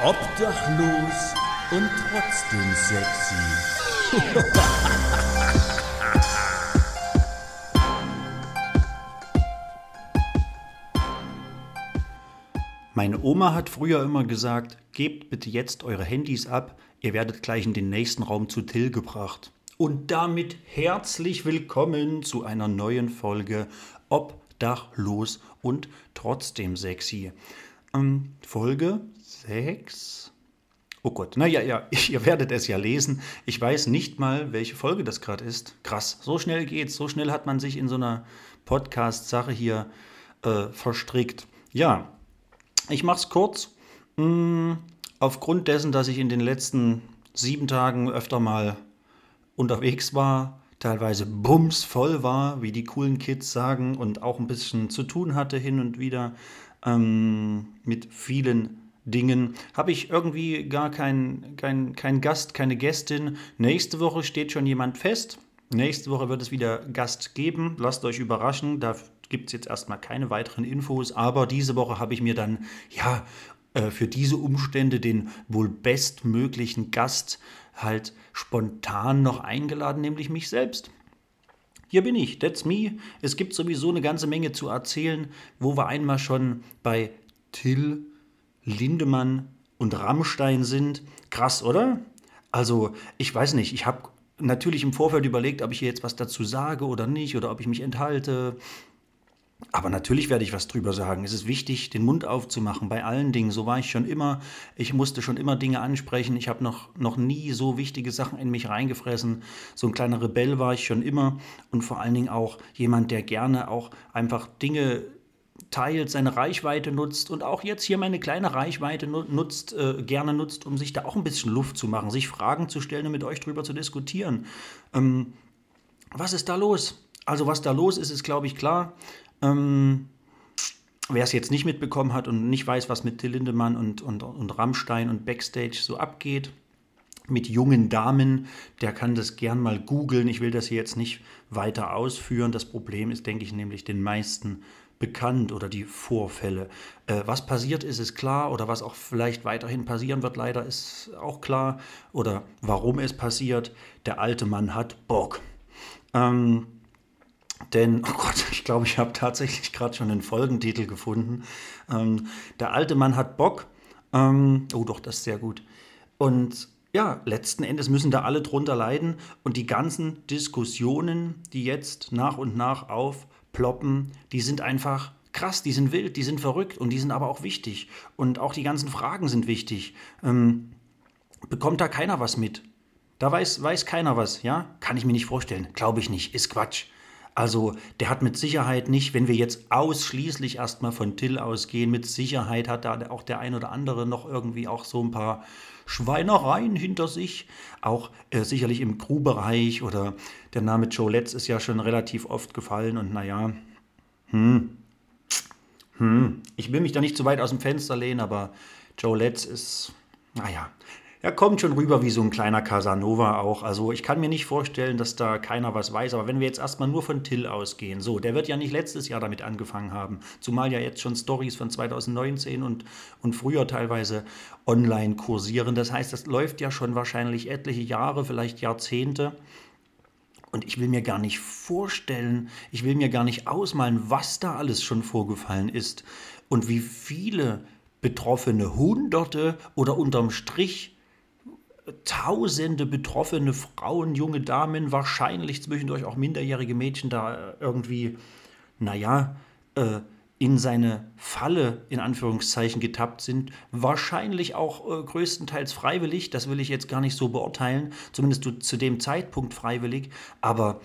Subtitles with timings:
[0.00, 1.34] Obdachlos
[1.72, 3.34] und trotzdem sexy.
[12.94, 17.66] Meine Oma hat früher immer gesagt, gebt bitte jetzt eure Handys ab, ihr werdet gleich
[17.66, 19.50] in den nächsten Raum zu Till gebracht.
[19.78, 23.66] Und damit herzlich willkommen zu einer neuen Folge
[24.10, 27.32] Obdachlos und trotzdem sexy.
[27.92, 29.00] Ähm, Folge
[29.48, 30.30] 6?
[31.02, 33.22] Oh Gott, naja, ja, ihr werdet es ja lesen.
[33.46, 35.74] Ich weiß nicht mal, welche Folge das gerade ist.
[35.82, 38.26] Krass, so schnell geht's, so schnell hat man sich in so einer
[38.66, 39.86] Podcast-Sache hier
[40.42, 41.46] äh, verstrickt.
[41.72, 42.12] Ja,
[42.90, 43.74] ich mach's kurz.
[44.18, 44.76] Hm,
[45.18, 47.00] aufgrund dessen, dass ich in den letzten
[47.32, 48.76] sieben Tagen öfter mal
[49.56, 55.04] unterwegs war, teilweise bumsvoll war, wie die coolen Kids sagen, und auch ein bisschen zu
[55.04, 56.34] tun hatte hin und wieder
[56.84, 63.36] ähm, mit vielen Dingen, habe ich irgendwie gar keinen kein, kein Gast, keine Gästin.
[63.58, 65.38] Nächste Woche steht schon jemand fest.
[65.70, 67.76] Nächste Woche wird es wieder Gast geben.
[67.78, 68.80] Lasst euch überraschen.
[68.80, 68.96] Da
[69.28, 71.12] gibt es jetzt erstmal keine weiteren Infos.
[71.12, 73.26] Aber diese Woche habe ich mir dann, ja,
[73.74, 77.38] äh, für diese Umstände den wohl bestmöglichen Gast
[77.74, 80.90] halt spontan noch eingeladen, nämlich mich selbst.
[81.88, 82.98] Hier bin ich, that's me.
[83.22, 87.10] Es gibt sowieso eine ganze Menge zu erzählen, wo wir einmal schon bei
[87.52, 88.04] Till,
[88.68, 91.02] Lindemann und Rammstein sind.
[91.30, 91.98] Krass, oder?
[92.52, 96.16] Also, ich weiß nicht, ich habe natürlich im Vorfeld überlegt, ob ich hier jetzt was
[96.16, 98.56] dazu sage oder nicht, oder ob ich mich enthalte.
[99.72, 101.24] Aber natürlich werde ich was drüber sagen.
[101.24, 103.50] Es ist wichtig, den Mund aufzumachen bei allen Dingen.
[103.50, 104.40] So war ich schon immer.
[104.76, 106.36] Ich musste schon immer Dinge ansprechen.
[106.36, 109.42] Ich habe noch, noch nie so wichtige Sachen in mich reingefressen.
[109.74, 111.38] So ein kleiner Rebell war ich schon immer.
[111.72, 115.02] Und vor allen Dingen auch jemand, der gerne auch einfach Dinge
[115.70, 120.66] teilt, seine Reichweite nutzt und auch jetzt hier meine kleine Reichweite nutzt, äh, gerne nutzt,
[120.66, 123.24] um sich da auch ein bisschen Luft zu machen, sich Fragen zu stellen und mit
[123.24, 124.46] euch drüber zu diskutieren.
[124.94, 125.34] Ähm,
[126.10, 127.04] was ist da los?
[127.26, 128.94] Also was da los ist, ist, glaube ich, klar.
[129.42, 130.08] Ähm,
[131.10, 134.22] Wer es jetzt nicht mitbekommen hat und nicht weiß, was mit Till Lindemann und, und,
[134.22, 136.52] und Rammstein und Backstage so abgeht,
[137.26, 138.46] mit jungen Damen,
[138.82, 140.28] der kann das gern mal googeln.
[140.28, 142.52] Ich will das hier jetzt nicht weiter ausführen.
[142.52, 144.62] Das Problem ist, denke ich, nämlich den meisten
[144.98, 146.68] bekannt oder die Vorfälle.
[147.06, 151.10] Äh, was passiert ist, ist klar oder was auch vielleicht weiterhin passieren wird, leider ist
[151.20, 151.78] auch klar.
[152.12, 153.72] Oder warum es passiert.
[154.06, 155.40] Der alte Mann hat Bock.
[156.14, 156.66] Ähm,
[157.72, 161.44] denn, oh Gott, ich glaube, ich habe tatsächlich gerade schon einen Folgentitel gefunden.
[161.90, 162.26] Ähm,
[162.60, 163.66] der alte Mann hat Bock.
[164.12, 165.62] Ähm, oh doch, das ist sehr gut.
[166.16, 169.16] Und ja, letzten Endes müssen da alle drunter leiden.
[169.44, 172.88] Und die ganzen Diskussionen, die jetzt nach und nach
[173.58, 177.28] aufploppen, die sind einfach krass, die sind wild, die sind verrückt und die sind aber
[177.28, 177.88] auch wichtig.
[178.16, 179.94] Und auch die ganzen Fragen sind wichtig.
[180.22, 180.70] Ähm,
[181.48, 182.62] bekommt da keiner was mit?
[183.18, 184.76] Da weiß, weiß keiner was, ja?
[184.80, 185.68] Kann ich mir nicht vorstellen.
[185.74, 186.34] Glaube ich nicht.
[186.34, 186.86] Ist Quatsch.
[187.38, 192.04] Also der hat mit Sicherheit nicht, wenn wir jetzt ausschließlich erstmal von Till ausgehen, mit
[192.04, 195.44] Sicherheit hat da auch der ein oder andere noch irgendwie auch so ein paar
[195.86, 197.46] Schweinereien hinter sich.
[197.80, 200.14] Auch äh, sicherlich im Crew-Bereich oder
[200.52, 203.52] der Name Joe Letts ist ja schon relativ oft gefallen und naja,
[204.30, 204.76] hm,
[205.98, 208.52] hm, ich will mich da nicht zu weit aus dem Fenster lehnen, aber
[208.98, 209.92] Joe Letts ist,
[210.34, 210.72] naja,
[211.20, 213.64] er kommt schon rüber wie so ein kleiner Casanova auch.
[213.64, 216.14] Also ich kann mir nicht vorstellen, dass da keiner was weiß.
[216.14, 219.08] Aber wenn wir jetzt erstmal nur von Till ausgehen, so, der wird ja nicht letztes
[219.08, 220.20] Jahr damit angefangen haben.
[220.38, 222.84] Zumal ja jetzt schon Stories von 2019 und,
[223.20, 224.24] und früher teilweise
[224.64, 225.74] online kursieren.
[225.74, 229.36] Das heißt, das läuft ja schon wahrscheinlich etliche Jahre, vielleicht Jahrzehnte.
[230.52, 234.54] Und ich will mir gar nicht vorstellen, ich will mir gar nicht ausmalen, was da
[234.54, 236.04] alles schon vorgefallen ist
[236.48, 237.64] und wie viele
[238.00, 240.94] Betroffene, Hunderte oder unterm Strich
[242.04, 248.18] tausende betroffene Frauen, junge Damen, wahrscheinlich zwischendurch auch minderjährige Mädchen da irgendwie,
[248.78, 249.36] naja,
[249.74, 250.00] äh,
[250.38, 253.50] in seine Falle in Anführungszeichen getappt sind.
[253.72, 258.76] Wahrscheinlich auch äh, größtenteils freiwillig, das will ich jetzt gar nicht so beurteilen, zumindest zu
[258.76, 260.10] dem Zeitpunkt freiwillig,
[260.40, 260.80] aber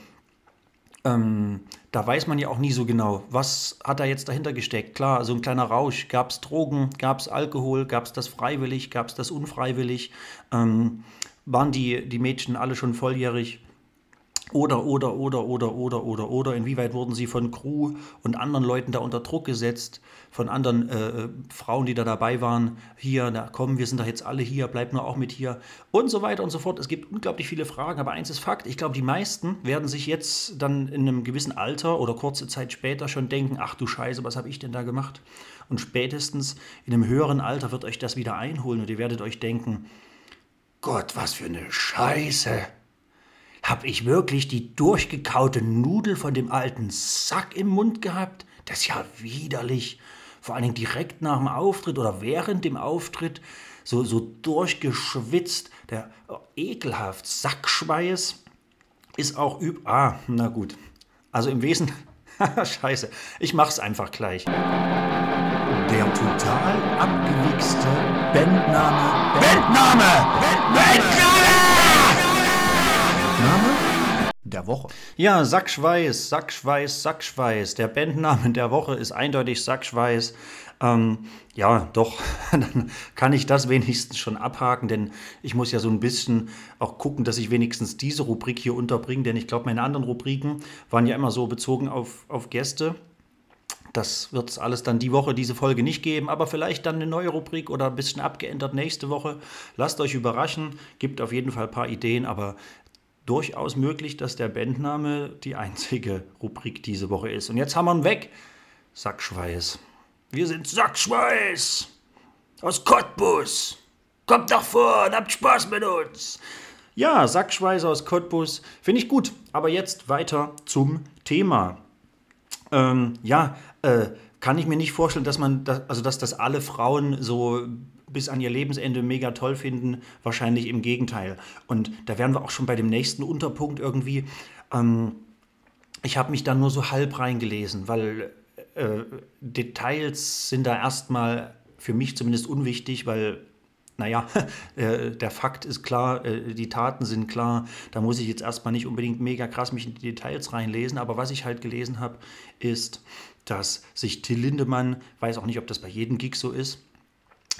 [1.06, 1.62] ähm,
[1.92, 4.96] da weiß man ja auch nie so genau, was hat da jetzt dahinter gesteckt.
[4.96, 6.08] Klar, so ein kleiner Rausch.
[6.08, 10.12] Gab es Drogen, gab es Alkohol, gab es das freiwillig, gab es das unfreiwillig?
[10.52, 11.04] Ähm,
[11.46, 13.60] waren die, die Mädchen alle schon volljährig?
[14.52, 17.94] Oder, oder, oder, oder, oder, oder, oder, inwieweit wurden sie von Crew
[18.24, 20.02] und anderen Leuten da unter Druck gesetzt,
[20.32, 24.06] von anderen äh, äh, Frauen, die da dabei waren, hier, na komm, wir sind doch
[24.06, 25.62] jetzt alle hier, bleib nur auch mit hier
[25.92, 26.78] und so weiter und so fort.
[26.78, 30.08] Es gibt unglaublich viele Fragen, aber eins ist Fakt, ich glaube, die meisten werden sich
[30.08, 34.24] jetzt dann in einem gewissen Alter oder kurze Zeit später schon denken, ach du Scheiße,
[34.26, 35.22] was habe ich denn da gemacht?
[35.70, 39.40] Und spätestens in einem höheren Alter wird euch das wieder einholen und ihr werdet euch
[39.40, 39.86] denken,
[40.82, 42.68] Gott, was für eine Scheiße.
[43.64, 48.46] Hab ich wirklich die durchgekaute Nudel von dem alten Sack im Mund gehabt?
[48.66, 50.00] Das ist ja widerlich.
[50.42, 53.40] Vor allen Dingen direkt nach dem Auftritt oder während dem Auftritt.
[53.86, 55.70] So, so durchgeschwitzt.
[55.90, 58.44] Der oh, ekelhaft Sackschweiß
[59.16, 59.88] ist auch üb.
[59.88, 60.76] Ah, na gut.
[61.32, 61.90] Also im Wesen.
[62.82, 63.10] Scheiße.
[63.40, 64.44] Ich mach's einfach gleich.
[64.44, 67.88] Der total abgewichste
[68.34, 69.40] Bandname.
[69.40, 70.04] Bandname!
[70.20, 70.74] Bandname!
[70.74, 71.23] Bandname
[74.54, 74.88] der Woche.
[75.18, 77.76] Ja, Sackschweiß, Sackschweiß, Sackschweiß.
[77.76, 80.34] Der Bandname der Woche ist eindeutig Sackschweiß.
[80.82, 81.20] Ähm,
[81.56, 82.20] ja, doch,
[82.52, 86.50] dann kann ich das wenigstens schon abhaken, denn ich muss ja so ein bisschen
[86.80, 90.64] auch gucken, dass ich wenigstens diese Rubrik hier unterbringe, denn ich glaube, meine anderen Rubriken
[90.90, 92.96] waren ja immer so bezogen auf, auf Gäste.
[93.94, 97.06] Das wird es alles dann die Woche, diese Folge nicht geben, aber vielleicht dann eine
[97.06, 99.38] neue Rubrik oder ein bisschen abgeändert nächste Woche.
[99.78, 102.56] Lasst euch überraschen, gibt auf jeden Fall ein paar Ideen, aber
[103.26, 107.50] durchaus möglich, dass der Bandname die einzige Rubrik diese Woche ist.
[107.50, 108.30] Und jetzt haben wir ihn weg.
[108.94, 109.80] Sackschweiß.
[110.32, 111.88] Wir sind Sackschweiß
[112.62, 113.78] aus Cottbus.
[114.26, 116.40] Kommt doch vor und habt Spaß mit uns.
[116.96, 119.32] Ja, Sackschweiß aus Cottbus finde ich gut.
[119.52, 121.78] Aber jetzt weiter zum Thema.
[122.72, 124.08] Ähm, ja, äh,
[124.40, 127.68] kann ich mir nicht vorstellen, dass man, das, also dass das alle Frauen so
[128.14, 130.02] bis an ihr Lebensende mega toll finden.
[130.24, 131.38] Wahrscheinlich im Gegenteil.
[131.68, 134.26] Und da wären wir auch schon bei dem nächsten Unterpunkt irgendwie.
[134.72, 135.14] Ähm,
[136.04, 138.32] ich habe mich da nur so halb reingelesen, weil
[138.76, 139.04] äh,
[139.42, 143.46] Details sind da erstmal für mich zumindest unwichtig, weil
[143.98, 144.28] naja,
[144.76, 147.68] äh, der Fakt ist klar, äh, die Taten sind klar.
[147.92, 150.98] Da muss ich jetzt erstmal nicht unbedingt mega krass mich in die Details reinlesen.
[150.98, 152.18] Aber was ich halt gelesen habe,
[152.60, 153.04] ist,
[153.46, 156.80] dass sich Till Lindemann, weiß auch nicht, ob das bei jedem Gig so ist,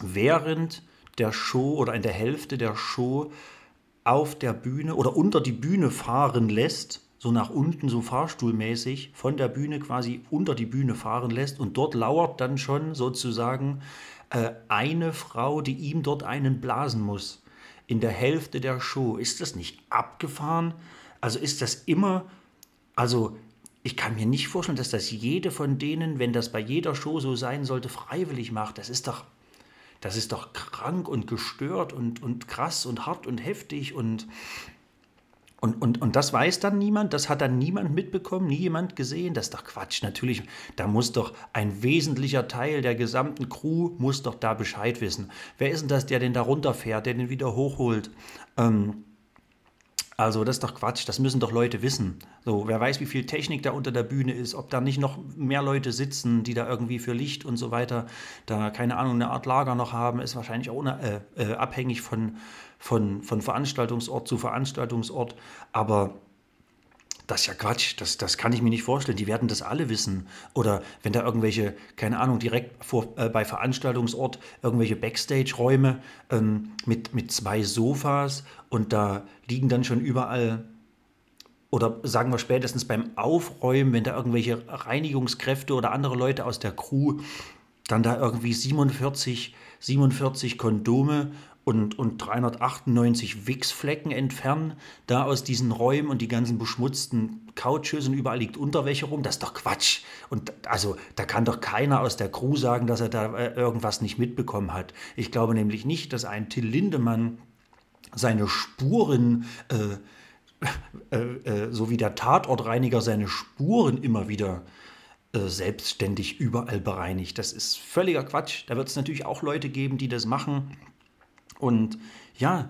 [0.04, 0.84] während
[1.18, 3.32] der Show oder in der Hälfte der Show
[4.04, 9.38] auf der Bühne oder unter die Bühne fahren lässt, so nach unten, so fahrstuhlmäßig, von
[9.38, 13.82] der Bühne quasi unter die Bühne fahren lässt und dort lauert dann schon sozusagen
[14.30, 17.42] äh, eine Frau, die ihm dort einen blasen muss.
[17.88, 19.18] In der Hälfte der Show.
[19.18, 20.74] Ist das nicht abgefahren?
[21.22, 22.26] Also ist das immer,
[22.96, 23.38] also
[23.84, 27.20] ich kann mir nicht vorstellen, dass das jede von denen, wenn das bei jeder Show
[27.20, 28.78] so sein sollte, freiwillig macht.
[28.78, 29.24] Das ist doch,
[30.04, 34.28] das ist doch krank und gestört und, und krass und hart und heftig und
[35.62, 39.34] und, und, und das weiß dann niemand, das hat dann niemand mitbekommen, nie jemand gesehen.
[39.34, 40.04] Das ist doch Quatsch.
[40.04, 40.44] Natürlich,
[40.76, 45.32] da muss doch ein wesentlicher Teil der gesamten Crew muss doch da Bescheid wissen.
[45.58, 48.12] Wer ist denn das, der den da runterfährt, der den wieder hochholt?
[48.58, 49.06] Ähm,
[50.16, 52.20] also das ist doch Quatsch, das müssen doch Leute wissen.
[52.46, 55.18] So, wer weiß, wie viel Technik da unter der Bühne ist, ob da nicht noch
[55.36, 58.06] mehr Leute sitzen, die da irgendwie für Licht und so weiter,
[58.46, 62.38] da keine Ahnung, eine Art Lager noch haben, ist wahrscheinlich auch äh, äh, abhängig von,
[62.78, 65.36] von, von Veranstaltungsort zu Veranstaltungsort.
[65.72, 66.16] Aber
[67.34, 69.18] das ist ja Quatsch, das, das kann ich mir nicht vorstellen.
[69.18, 70.28] Die werden das alle wissen.
[70.54, 76.00] Oder wenn da irgendwelche, keine Ahnung, direkt vor, äh, bei Veranstaltungsort irgendwelche Backstage-Räume
[76.30, 80.64] ähm, mit, mit zwei Sofas und da liegen dann schon überall,
[81.72, 86.72] oder sagen wir spätestens beim Aufräumen, wenn da irgendwelche Reinigungskräfte oder andere Leute aus der
[86.72, 87.20] Crew
[87.88, 91.32] dann da irgendwie 47, 47 Kondome
[91.66, 94.74] und, und 398 Wichsflecken entfernen,
[95.08, 99.36] da aus diesen Räumen und die ganzen beschmutzten Couches und überall liegt Unterwäsche rum, das
[99.36, 100.02] ist doch Quatsch.
[100.30, 104.02] Und also da kann doch keiner aus der Crew sagen, dass er da äh, irgendwas
[104.02, 104.94] nicht mitbekommen hat.
[105.16, 107.38] Ich glaube nämlich nicht, dass ein Till Lindemann
[108.14, 114.64] seine Spuren, äh, äh, äh so wie der Tatortreiniger seine Spuren immer wieder
[115.32, 117.38] äh, selbstständig überall bereinigt.
[117.38, 118.66] Das ist völliger Quatsch.
[118.68, 120.76] Da wird es natürlich auch Leute geben, die das machen
[121.64, 121.98] und
[122.38, 122.70] ja,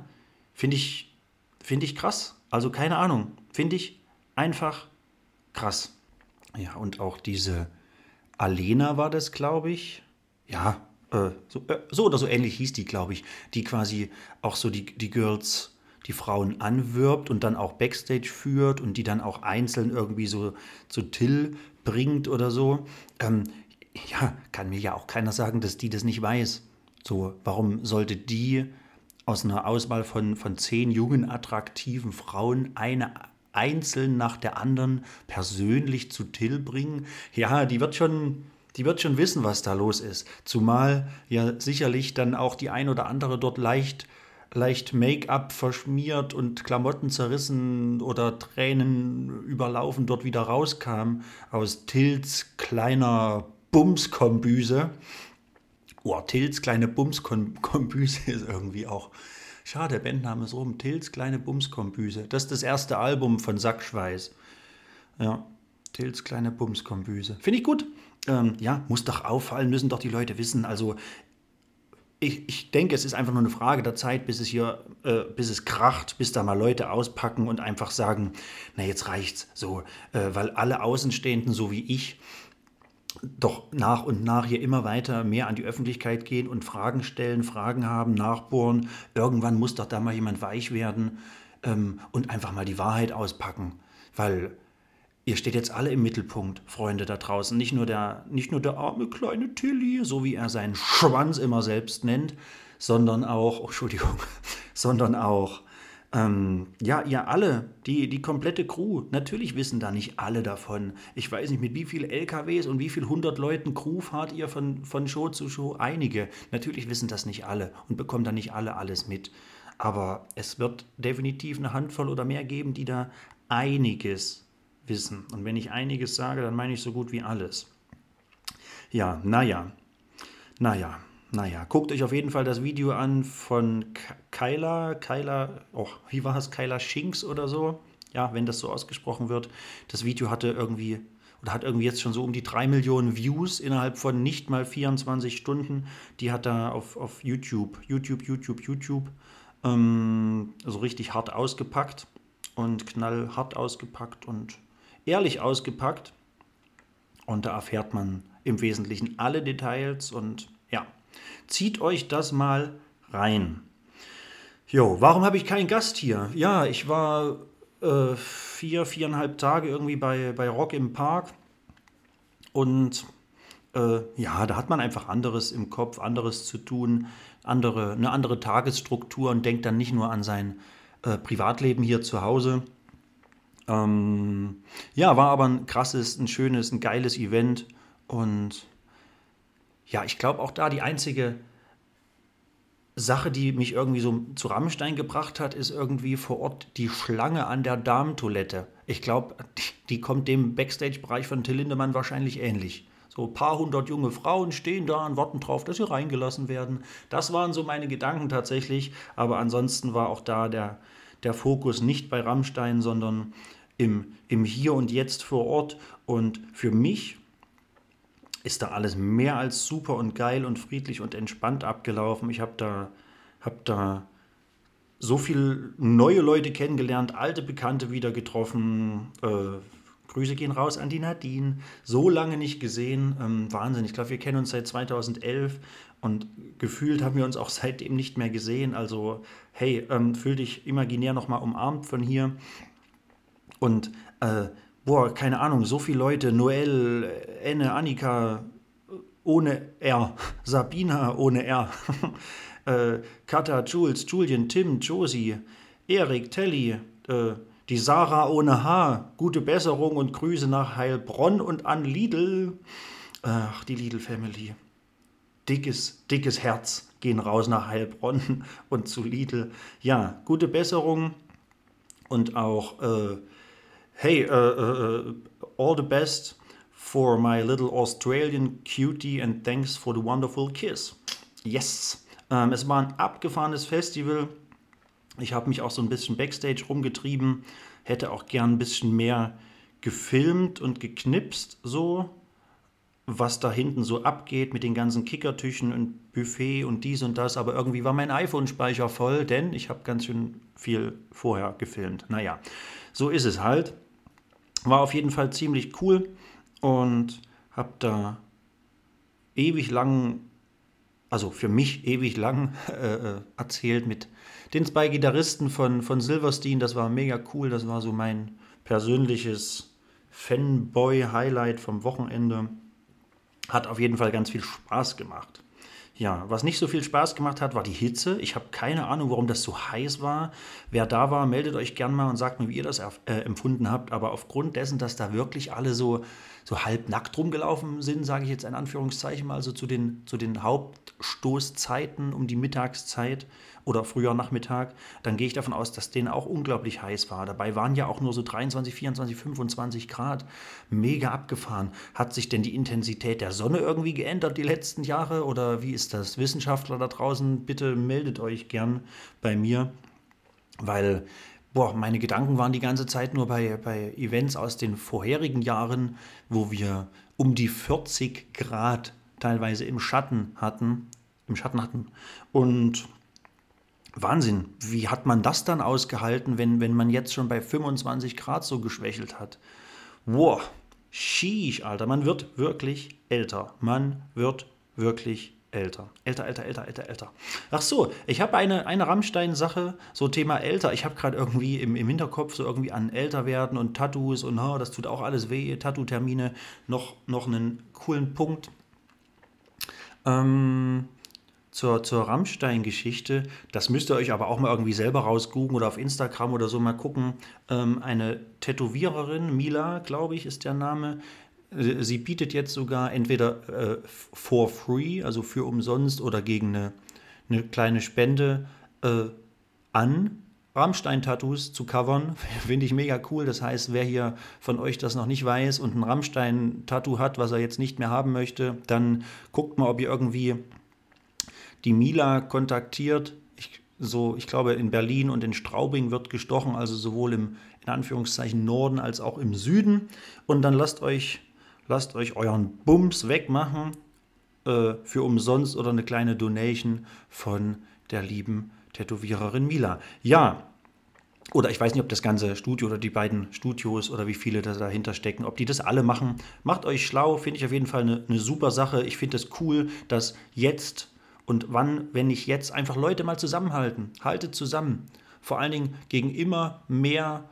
[0.53, 1.17] finde ich,
[1.61, 2.39] find ich krass.
[2.49, 3.99] Also keine Ahnung, finde ich
[4.35, 4.87] einfach
[5.53, 5.97] krass.
[6.55, 7.67] Ja, und auch diese
[8.37, 10.03] Alena war das, glaube ich.
[10.47, 13.23] Ja, äh, so, äh, so, oder so ähnlich hieß die, glaube ich.
[13.53, 18.81] Die quasi auch so die, die Girls, die Frauen anwirbt und dann auch Backstage führt
[18.81, 20.53] und die dann auch einzeln irgendwie so
[20.89, 22.85] zu Till bringt oder so.
[23.19, 23.45] Ähm,
[24.11, 26.63] ja, kann mir ja auch keiner sagen, dass die das nicht weiß.
[27.05, 28.65] So, warum sollte die
[29.25, 33.13] aus einer Auswahl von, von zehn jungen, attraktiven Frauen eine
[33.53, 37.05] einzeln nach der anderen persönlich zu Till bringen.
[37.33, 40.27] Ja, die wird schon, die wird schon wissen, was da los ist.
[40.43, 44.07] Zumal ja sicherlich dann auch die ein oder andere dort leicht
[44.55, 53.45] leicht Make-up verschmiert und Klamotten zerrissen oder Tränen überlaufen dort wieder rauskam aus Tills kleiner
[53.71, 54.91] Bumskombüse.
[56.03, 59.11] Oh, Tills kleine Bumskombüse ist irgendwie auch.
[59.63, 60.77] Schade, der Bandname ist rum.
[60.77, 62.27] Tills kleine Bumskombüse.
[62.27, 64.35] Das ist das erste Album von Sackschweiß.
[65.19, 65.45] Ja,
[65.93, 67.37] Tills kleine Bumskombüse.
[67.39, 67.85] Finde ich gut.
[68.27, 70.65] Ähm, ja, muss doch auffallen, müssen doch die Leute wissen.
[70.65, 70.95] Also
[72.19, 75.23] ich, ich, denke, es ist einfach nur eine Frage der Zeit, bis es hier, äh,
[75.35, 78.31] bis es kracht, bis da mal Leute auspacken und einfach sagen,
[78.75, 79.83] na jetzt reicht's so,
[80.13, 82.19] äh, weil alle Außenstehenden, so wie ich,
[83.21, 87.43] doch nach und nach hier immer weiter mehr an die Öffentlichkeit gehen und Fragen stellen,
[87.43, 88.89] Fragen haben, nachbohren.
[89.13, 91.19] Irgendwann muss doch da mal jemand weich werden
[91.63, 93.73] ähm, und einfach mal die Wahrheit auspacken,
[94.15, 94.57] weil
[95.25, 97.57] Ihr steht jetzt alle im Mittelpunkt, Freunde da draußen.
[97.57, 101.61] Nicht nur der, nicht nur der arme kleine Tilly, so wie er seinen Schwanz immer
[101.61, 102.33] selbst nennt,
[102.77, 104.17] sondern auch, oh, Entschuldigung,
[104.73, 105.61] sondern auch,
[106.13, 109.03] ähm, ja, ihr alle, die, die komplette Crew.
[109.11, 110.93] Natürlich wissen da nicht alle davon.
[111.15, 114.47] Ich weiß nicht, mit wie vielen LKWs und wie viel hundert Leuten Crew fahrt ihr
[114.47, 115.75] von, von Show zu Show?
[115.79, 116.29] Einige.
[116.51, 119.31] Natürlich wissen das nicht alle und bekommen da nicht alle alles mit.
[119.79, 123.09] Aber es wird definitiv eine Handvoll oder mehr geben, die da
[123.49, 124.47] einiges
[124.85, 125.25] wissen.
[125.33, 127.67] Und wenn ich einiges sage, dann meine ich so gut wie alles.
[128.91, 129.71] Ja, naja,
[130.59, 130.99] naja,
[131.33, 131.65] naja.
[131.67, 133.85] Guckt euch auf jeden Fall das Video an von
[134.31, 137.79] Kyla, Kyla, oh, wie war es, Kyla Shinks oder so?
[138.13, 139.49] Ja, wenn das so ausgesprochen wird.
[139.87, 140.99] Das Video hatte irgendwie
[141.41, 144.63] oder hat irgendwie jetzt schon so um die 3 Millionen Views innerhalb von nicht mal
[144.63, 145.87] 24 Stunden.
[146.19, 149.09] Die hat da auf, auf YouTube, YouTube, YouTube, YouTube
[149.63, 152.07] ähm, so richtig hart ausgepackt
[152.55, 154.57] und knallhart ausgepackt und
[155.05, 156.13] ehrlich ausgepackt.
[157.25, 160.52] Und da erfährt man im Wesentlichen alle Details und
[161.47, 162.73] zieht euch das mal
[163.11, 163.61] rein.
[164.67, 166.29] Jo, warum habe ich keinen Gast hier?
[166.33, 167.37] Ja, ich war
[167.81, 171.33] äh, vier, viereinhalb Tage irgendwie bei, bei Rock im Park
[172.53, 173.05] und
[173.75, 177.07] äh, ja, da hat man einfach anderes im Kopf, anderes zu tun,
[177.43, 180.59] andere, eine andere Tagesstruktur und denkt dann nicht nur an sein
[181.03, 182.63] äh, Privatleben hier zu Hause,
[183.67, 184.63] ähm,
[184.95, 187.67] ja, war aber ein krasses, ein schönes, ein geiles Event.
[188.07, 188.65] Und
[189.85, 191.35] ja, ich glaube auch da die einzige
[192.95, 197.47] Sache, die mich irgendwie so zu Rammstein gebracht hat, ist irgendwie vor Ort die Schlange
[197.47, 198.67] an der Damentoilette.
[198.85, 202.87] Ich glaube, die, die, kommt dem Backstage-Bereich von Till Lindemann wahrscheinlich ähnlich.
[203.09, 206.83] So ein paar hundert junge Frauen stehen da und warten drauf, dass sie reingelassen werden.
[207.09, 208.91] Das waren so meine Gedanken tatsächlich.
[209.15, 210.79] Aber ansonsten war auch da der,
[211.23, 213.33] der Fokus nicht bei Rammstein, sondern
[213.77, 215.77] im, im Hier und Jetzt vor Ort.
[216.05, 217.17] Und für mich
[218.43, 222.29] ist da alles mehr als super und geil und friedlich und entspannt abgelaufen.
[222.29, 222.91] Ich habe da,
[223.41, 224.07] hab da
[224.99, 229.11] so viele neue Leute kennengelernt, alte Bekannte wieder getroffen.
[229.21, 229.59] Äh,
[230.07, 231.57] Grüße gehen raus an die Nadine.
[231.83, 233.15] So lange nicht gesehen.
[233.19, 233.85] Ähm, Wahnsinn.
[233.85, 235.59] Ich glaube, wir kennen uns seit 2011
[236.01, 238.75] und gefühlt haben wir uns auch seitdem nicht mehr gesehen.
[238.75, 239.23] Also,
[239.53, 242.33] hey, ähm, fühl dich imaginär nochmal umarmt von hier.
[243.59, 244.47] Und, äh,
[244.85, 247.03] boah, keine Ahnung, so viele Leute, Noel,
[247.41, 248.43] Enne, Annika,
[249.23, 251.69] ohne R, Sabina ohne R,
[252.65, 255.37] äh, Katha, Jules, Julian, Tim, Josie,
[255.87, 257.33] Erik, Telly, äh,
[257.69, 262.59] die Sarah ohne H, gute Besserung und Grüße nach Heilbronn und an Lidl.
[263.21, 264.53] Ach, die Lidl Family.
[265.47, 269.51] Dickes, dickes Herz gehen raus nach Heilbronn und zu Lidl.
[269.81, 271.13] Ja, gute Besserung
[272.09, 273.17] und auch äh,
[273.95, 275.13] hey, uh, uh,
[275.57, 276.35] all the best
[276.71, 280.95] for my little Australian cutie and thanks for the wonderful kiss.
[281.43, 282.05] Yes.
[282.29, 284.27] Ähm, es war ein abgefahrenes Festival.
[285.19, 287.43] Ich habe mich auch so ein bisschen backstage rumgetrieben,
[287.83, 289.37] hätte auch gern ein bisschen mehr
[289.81, 292.09] gefilmt und geknipst, so
[293.05, 297.35] was da hinten so abgeht mit den ganzen Kickertüchen und Buffet und dies und das,
[297.35, 302.05] aber irgendwie war mein iPhone-Speicher voll, denn ich habe ganz schön viel vorher gefilmt.
[302.07, 302.39] Naja,
[302.93, 303.73] so ist es halt.
[304.65, 306.09] War auf jeden Fall ziemlich cool
[306.61, 308.17] und habe da
[309.35, 310.21] ewig lang,
[311.09, 314.07] also für mich ewig lang äh, äh, erzählt mit
[314.53, 316.59] den zwei Gitarristen von, von Silverstein.
[316.59, 317.49] Das war mega cool.
[317.49, 319.75] Das war so mein persönliches
[320.11, 322.49] Fanboy-Highlight vom Wochenende.
[323.49, 325.42] Hat auf jeden Fall ganz viel Spaß gemacht.
[325.95, 328.19] Ja, was nicht so viel Spaß gemacht hat, war die Hitze.
[328.19, 330.31] Ich habe keine Ahnung, warum das so heiß war.
[330.71, 333.69] Wer da war, meldet euch gern mal und sagt mir, wie ihr das äh, empfunden
[333.69, 333.91] habt.
[333.91, 336.03] Aber aufgrund dessen, dass da wirklich alle so,
[336.45, 340.17] so halb nackt rumgelaufen sind, sage ich jetzt in Anführungszeichen mal, so zu den, zu
[340.17, 343.27] den Hauptstoßzeiten um die Mittagszeit
[343.65, 347.25] oder früher Nachmittag, dann gehe ich davon aus, dass denen auch unglaublich heiß war.
[347.25, 350.25] Dabei waren ja auch nur so 23, 24, 25 Grad.
[350.69, 351.71] Mega abgefahren.
[351.93, 355.93] Hat sich denn die Intensität der Sonne irgendwie geändert die letzten Jahre oder wie ist
[355.93, 356.17] das?
[356.17, 358.81] Wissenschaftler da draußen, bitte meldet euch gern
[359.21, 359.71] bei mir,
[360.59, 361.05] weil
[361.53, 365.97] boah, meine Gedanken waren die ganze Zeit nur bei, bei Events aus den vorherigen Jahren,
[366.29, 370.89] wo wir um die 40 Grad teilweise im Schatten hatten,
[371.27, 371.87] im Schatten hatten.
[372.31, 372.87] Und
[373.95, 378.43] Wahnsinn, wie hat man das dann ausgehalten, wenn, wenn man jetzt schon bei 25 Grad
[378.43, 379.37] so geschwächelt hat?
[380.05, 380.41] Wow,
[380.89, 383.53] sheesh, Alter, man wird wirklich älter.
[383.59, 385.89] Man wird wirklich älter.
[386.03, 387.11] Älter, älter, älter, älter, älter.
[387.51, 390.73] Ach so, ich habe eine, eine Rammstein-Sache, so Thema älter.
[390.73, 394.39] Ich habe gerade irgendwie im, im Hinterkopf so irgendwie an älter werden und Tattoos und
[394.39, 396.33] oh, das tut auch alles weh, Tattoo-Termine,
[396.67, 398.49] noch, noch einen coolen Punkt.
[400.05, 400.87] Ähm,
[401.53, 405.77] zur, zur Rammstein-Geschichte, das müsst ihr euch aber auch mal irgendwie selber rausgucken oder auf
[405.77, 407.13] Instagram oder so mal gucken.
[407.47, 410.99] Ähm, eine Tätowiererin, Mila, glaube ich, ist der Name.
[411.51, 416.73] Äh, sie bietet jetzt sogar entweder äh, for free, also für umsonst oder gegen eine,
[417.29, 418.47] eine kleine Spende
[418.81, 419.05] äh,
[419.73, 420.23] an,
[420.55, 422.15] Rammstein-Tattoos zu covern.
[422.47, 423.25] Finde ich mega cool.
[423.25, 427.31] Das heißt, wer hier von euch das noch nicht weiß und ein Rammstein-Tattoo hat, was
[427.31, 430.35] er jetzt nicht mehr haben möchte, dann guckt mal, ob ihr irgendwie
[431.65, 433.15] die Mila kontaktiert.
[433.37, 437.71] Ich, so, ich glaube, in Berlin und in Straubing wird gestochen, also sowohl im in
[437.71, 439.89] Anführungszeichen Norden als auch im Süden.
[440.25, 441.21] Und dann lasst euch,
[441.67, 443.71] lasst euch euren Bums wegmachen
[444.45, 447.57] äh, für umsonst oder eine kleine Donation von
[447.91, 449.79] der lieben Tätowiererin Mila.
[450.01, 450.47] Ja,
[451.31, 454.41] oder ich weiß nicht, ob das ganze Studio oder die beiden Studios oder wie viele
[454.41, 456.17] da dahinter stecken, ob die das alle machen.
[456.43, 458.83] Macht euch schlau, finde ich auf jeden Fall eine, eine super Sache.
[458.83, 460.92] Ich finde es das cool, dass jetzt
[461.25, 463.91] und wann, wenn nicht jetzt, einfach Leute mal zusammenhalten.
[464.01, 464.85] Haltet zusammen.
[465.21, 467.29] Vor allen Dingen gegen immer mehr,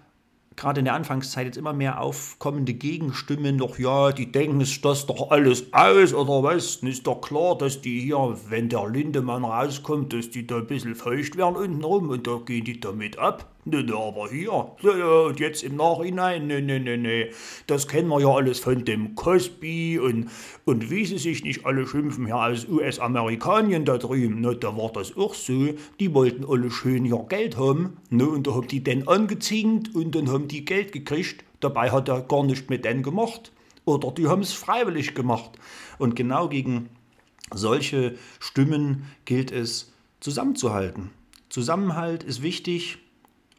[0.56, 3.58] gerade in der Anfangszeit, jetzt immer mehr aufkommende Gegenstimmen.
[3.58, 6.78] Doch ja, die denken, ist das doch alles aus oder was?
[6.78, 10.96] Ist doch klar, dass die hier, wenn der Lindemann rauskommt, dass die da ein bisschen
[10.96, 13.50] feucht werden untenrum und da gehen die damit ab.
[13.64, 17.30] Ne, ne, aber hier, und jetzt im Nachhinein, ne, ne, ne, ne,
[17.68, 20.32] das kennen wir ja alles von dem Cosby und,
[20.66, 24.92] und wie sie sich nicht alle schimpfen, ja, als US-Amerikanien da drüben, ne, da war
[24.92, 28.84] das auch so, die wollten alle schön ja Geld haben, ne, und da haben die
[28.84, 33.04] den angezinkt und dann haben die Geld gekriegt, dabei hat er gar nicht mit denen
[33.04, 33.52] gemacht,
[33.86, 35.52] oder die haben es freiwillig gemacht.
[35.98, 36.90] Und genau gegen
[37.54, 41.12] solche Stimmen gilt es zusammenzuhalten.
[41.50, 43.00] Zusammenhalt ist wichtig,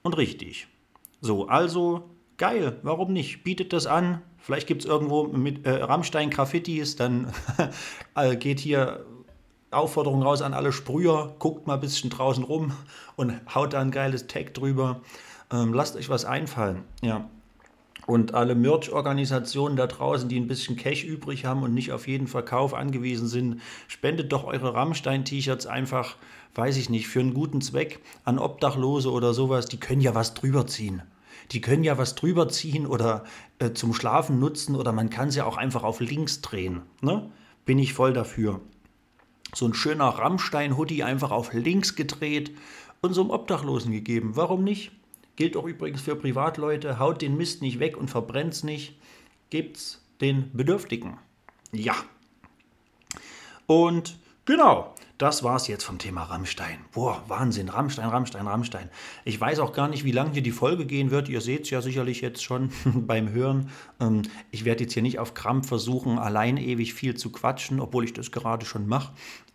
[0.02, 0.68] und richtig.
[1.20, 3.44] So, also geil, warum nicht?
[3.44, 4.22] Bietet das an.
[4.38, 7.32] Vielleicht gibt es irgendwo mit äh, Rammstein Graffitis, dann
[8.16, 9.06] äh, geht hier
[9.70, 12.72] Aufforderung raus an alle Sprüher, guckt mal ein bisschen draußen rum
[13.16, 15.00] und haut da ein geiles Tag drüber.
[15.52, 16.84] Ähm, lasst euch was einfallen.
[17.02, 17.28] Ja.
[18.06, 22.26] Und alle Merch-Organisationen da draußen, die ein bisschen Cash übrig haben und nicht auf jeden
[22.26, 26.16] Verkauf angewiesen sind, spendet doch eure Rammstein-T-Shirts einfach
[26.54, 30.34] weiß ich nicht, für einen guten Zweck an Obdachlose oder sowas, die können ja was
[30.34, 31.02] drüber ziehen.
[31.50, 33.24] Die können ja was drüber ziehen oder
[33.58, 36.82] äh, zum Schlafen nutzen oder man kann es ja auch einfach auf links drehen.
[37.00, 37.30] Ne?
[37.64, 38.60] Bin ich voll dafür.
[39.54, 42.52] So ein schöner Rammstein-Hoodie einfach auf links gedreht
[43.00, 44.32] und so einem Obdachlosen gegeben.
[44.34, 44.92] Warum nicht?
[45.36, 46.98] Gilt auch übrigens für Privatleute.
[46.98, 48.98] Haut den Mist nicht weg und verbrennt's nicht.
[49.50, 51.18] Gebt's den Bedürftigen.
[51.72, 51.94] Ja.
[53.66, 56.78] Und genau, das war's jetzt vom Thema Rammstein.
[56.92, 58.90] Boah, Wahnsinn, Rammstein, Rammstein, Rammstein.
[59.24, 61.28] Ich weiß auch gar nicht, wie lange hier die Folge gehen wird.
[61.28, 63.70] Ihr seht es ja sicherlich jetzt schon beim Hören.
[64.00, 68.04] Ähm, ich werde jetzt hier nicht auf Krampf versuchen, allein ewig viel zu quatschen, obwohl
[68.04, 69.12] ich das gerade schon mache.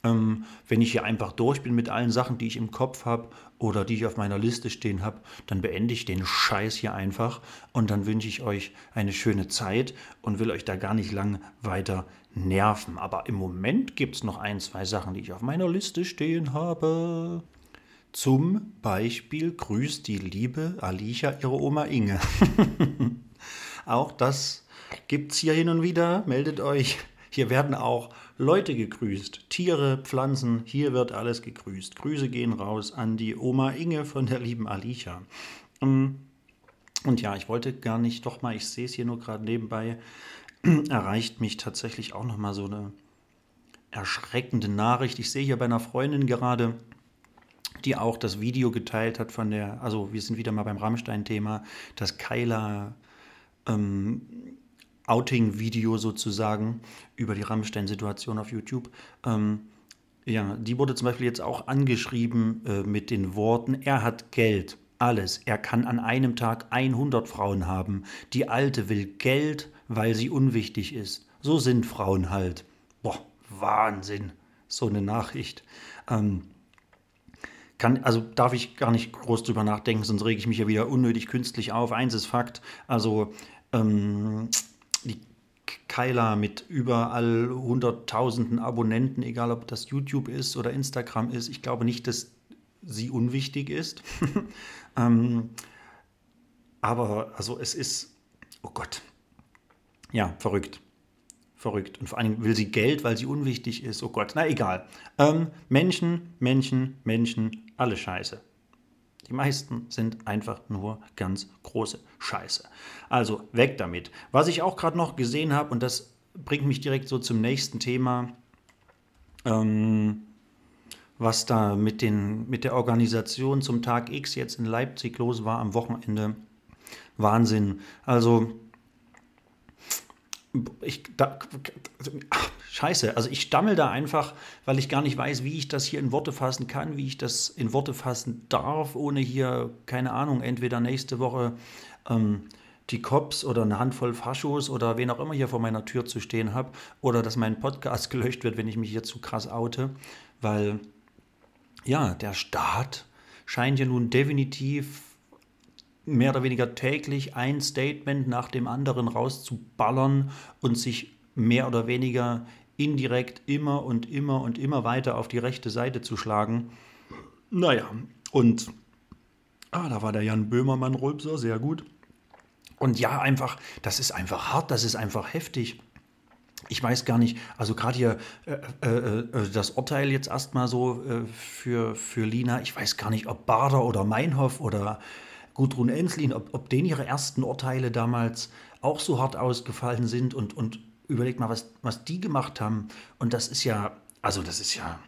[0.08, 3.30] Ähm, wenn ich hier einfach durch bin mit allen Sachen, die ich im Kopf habe
[3.60, 7.42] oder die ich auf meiner Liste stehen habe, dann beende ich den Scheiß hier einfach
[7.74, 11.40] und dann wünsche ich euch eine schöne Zeit und will euch da gar nicht lang
[11.62, 12.98] weiter nerven.
[12.98, 16.54] Aber im Moment gibt es noch ein, zwei Sachen, die ich auf meiner Liste stehen
[16.54, 17.44] habe.
[18.12, 22.20] Zum Beispiel grüßt die liebe Alicia ihre Oma Inge.
[23.86, 24.66] auch das
[25.08, 26.24] gibt es hier hin und wieder.
[26.26, 26.98] Meldet euch.
[27.30, 29.50] Hier werden auch Leute gegrüßt.
[29.50, 31.96] Tiere, Pflanzen, hier wird alles gegrüßt.
[31.96, 35.22] Grüße gehen raus an die Oma Inge von der lieben Alicia.
[35.82, 36.16] Mm.
[37.04, 39.98] Und ja, ich wollte gar nicht, doch mal, ich sehe es hier nur gerade nebenbei,
[40.90, 42.92] erreicht mich tatsächlich auch nochmal so eine
[43.92, 45.18] erschreckende Nachricht.
[45.18, 46.76] Ich sehe hier bei einer Freundin gerade,
[47.86, 51.64] die auch das Video geteilt hat von der, also wir sind wieder mal beim Rammstein-Thema,
[51.96, 52.94] das Keiler
[53.68, 54.22] ähm,
[55.08, 56.82] Outing-Video sozusagen
[57.16, 58.90] über die Rammstein-Situation auf YouTube.
[59.26, 59.62] Ähm,
[60.26, 64.78] ja, die wurde zum Beispiel jetzt auch angeschrieben äh, mit den Worten, er hat Geld,
[65.00, 65.40] alles.
[65.46, 68.04] Er kann an einem Tag 100 Frauen haben.
[68.34, 71.28] Die Alte will Geld, weil sie unwichtig ist.
[71.40, 72.66] So sind Frauen halt.
[73.04, 74.34] Boah, Wahnsinn.
[74.68, 75.64] So eine Nachricht.
[76.10, 76.44] Ähm,
[77.78, 80.88] kann, also darf ich gar nicht groß drüber nachdenken, sonst rege ich mich ja wieder
[80.90, 81.92] unnötig künstlich auf.
[81.92, 83.34] Eins ist Fakt, also
[83.72, 84.50] ähm,
[85.04, 85.20] die
[85.88, 91.86] Kyla mit überall hunderttausenden Abonnenten, egal ob das YouTube ist oder Instagram ist, ich glaube
[91.86, 92.32] nicht, dass
[92.84, 94.02] sie unwichtig ist.
[94.98, 95.50] ähm,
[96.82, 98.16] aber also es ist,
[98.62, 99.02] oh Gott,
[100.12, 100.80] ja, verrückt.
[101.56, 102.00] Verrückt.
[102.00, 104.04] Und vor allem will sie Geld, weil sie unwichtig ist.
[104.04, 104.88] Oh Gott, na egal.
[105.18, 108.40] Ähm, Menschen, Menschen, Menschen, alle Scheiße.
[109.28, 112.64] Die meisten sind einfach nur ganz große Scheiße.
[113.10, 114.12] Also weg damit.
[114.32, 117.80] Was ich auch gerade noch gesehen habe, und das bringt mich direkt so zum nächsten
[117.80, 118.30] Thema,
[119.46, 120.24] ähm,
[121.18, 125.60] was da mit, den, mit der Organisation zum Tag X jetzt in Leipzig los war
[125.60, 126.36] am Wochenende.
[127.18, 127.82] Wahnsinn.
[128.06, 128.54] Also
[130.82, 131.40] ich, da,
[132.30, 134.34] ach, scheiße, also ich stammel da einfach,
[134.66, 137.18] weil ich gar nicht weiß, wie ich das hier in Worte fassen kann, wie ich
[137.18, 141.54] das in Worte fassen darf, ohne hier, keine Ahnung, entweder nächste Woche
[142.10, 142.44] ähm,
[142.90, 146.20] die Cops oder eine Handvoll Faschos oder wen auch immer hier vor meiner Tür zu
[146.20, 149.90] stehen habe oder dass mein Podcast gelöscht wird, wenn ich mich hier zu krass oute,
[150.42, 150.80] weil
[151.84, 153.06] ja, der Staat
[153.46, 155.02] scheint ja nun definitiv
[156.08, 162.46] mehr oder weniger täglich ein Statement nach dem anderen rauszuballern und sich mehr oder weniger
[162.78, 166.72] indirekt immer und immer und immer weiter auf die rechte Seite zu schlagen.
[167.50, 167.90] Naja,
[168.32, 168.72] und
[169.72, 171.84] ah, da war der Jan Böhmermann Rülpser, sehr gut.
[172.80, 175.82] Und ja, einfach, das ist einfach hart, das ist einfach heftig.
[176.70, 181.04] Ich weiß gar nicht, also gerade hier äh, äh, äh das Urteil jetzt erstmal so
[181.04, 185.00] äh, für, für Lina, ich weiß gar nicht, ob Bader oder Meinhof oder
[185.58, 188.50] Gudrun Enslin, ob, ob denen ihre ersten Urteile damals
[188.82, 192.90] auch so hart ausgefallen sind und, und überlegt mal, was, was die gemacht haben.
[193.18, 195.00] Und das ist ja, also das ist ja,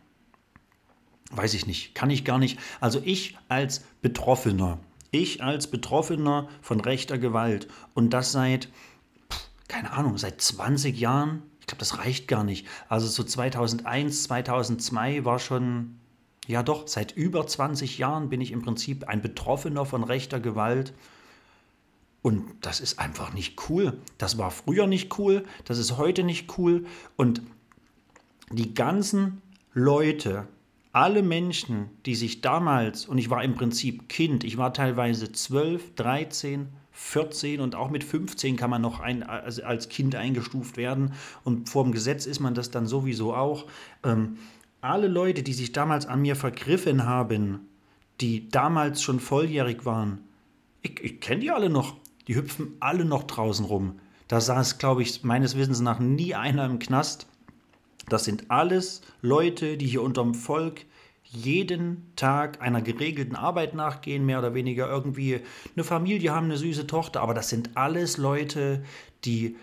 [1.32, 2.60] weiß ich nicht, kann ich gar nicht.
[2.82, 4.80] Also ich als Betroffener,
[5.12, 8.70] ich als Betroffener von rechter Gewalt und das seit,
[9.68, 12.66] keine Ahnung, seit 20 Jahren, ich glaube, das reicht gar nicht.
[12.88, 16.00] Also so 2001, 2002 war schon
[16.50, 20.94] ja doch, seit über 20 Jahren bin ich im Prinzip ein Betroffener von rechter Gewalt.
[22.24, 24.00] Und das ist einfach nicht cool.
[24.18, 26.86] Das war früher nicht cool, das ist heute nicht cool.
[27.16, 27.44] Und
[28.52, 29.44] die ganzen
[29.76, 30.48] Leute,
[30.92, 35.94] alle Menschen, die sich damals, und ich war im Prinzip Kind, ich war teilweise 12,
[35.94, 41.14] 13, 14 und auch mit 15 kann man noch ein, als Kind eingestuft werden.
[41.44, 43.68] Und vor dem Gesetz ist man das dann sowieso auch.
[44.04, 44.38] Ähm,
[44.82, 47.68] alle Leute, die sich damals an mir vergriffen haben,
[48.22, 50.22] die damals schon volljährig waren,
[50.82, 51.96] ich, ich kenne die alle noch,
[52.28, 54.00] die hüpfen alle noch draußen rum.
[54.28, 57.28] Da saß, glaube ich, meines Wissens nach nie einer im Knast.
[58.08, 60.86] Das sind alles Leute, die hier unterm Volk
[61.24, 65.42] jeden Tag einer geregelten Arbeit nachgehen, mehr oder weniger irgendwie
[65.76, 68.84] eine Familie haben, eine süße Tochter, aber das sind alles Leute,
[69.26, 69.56] die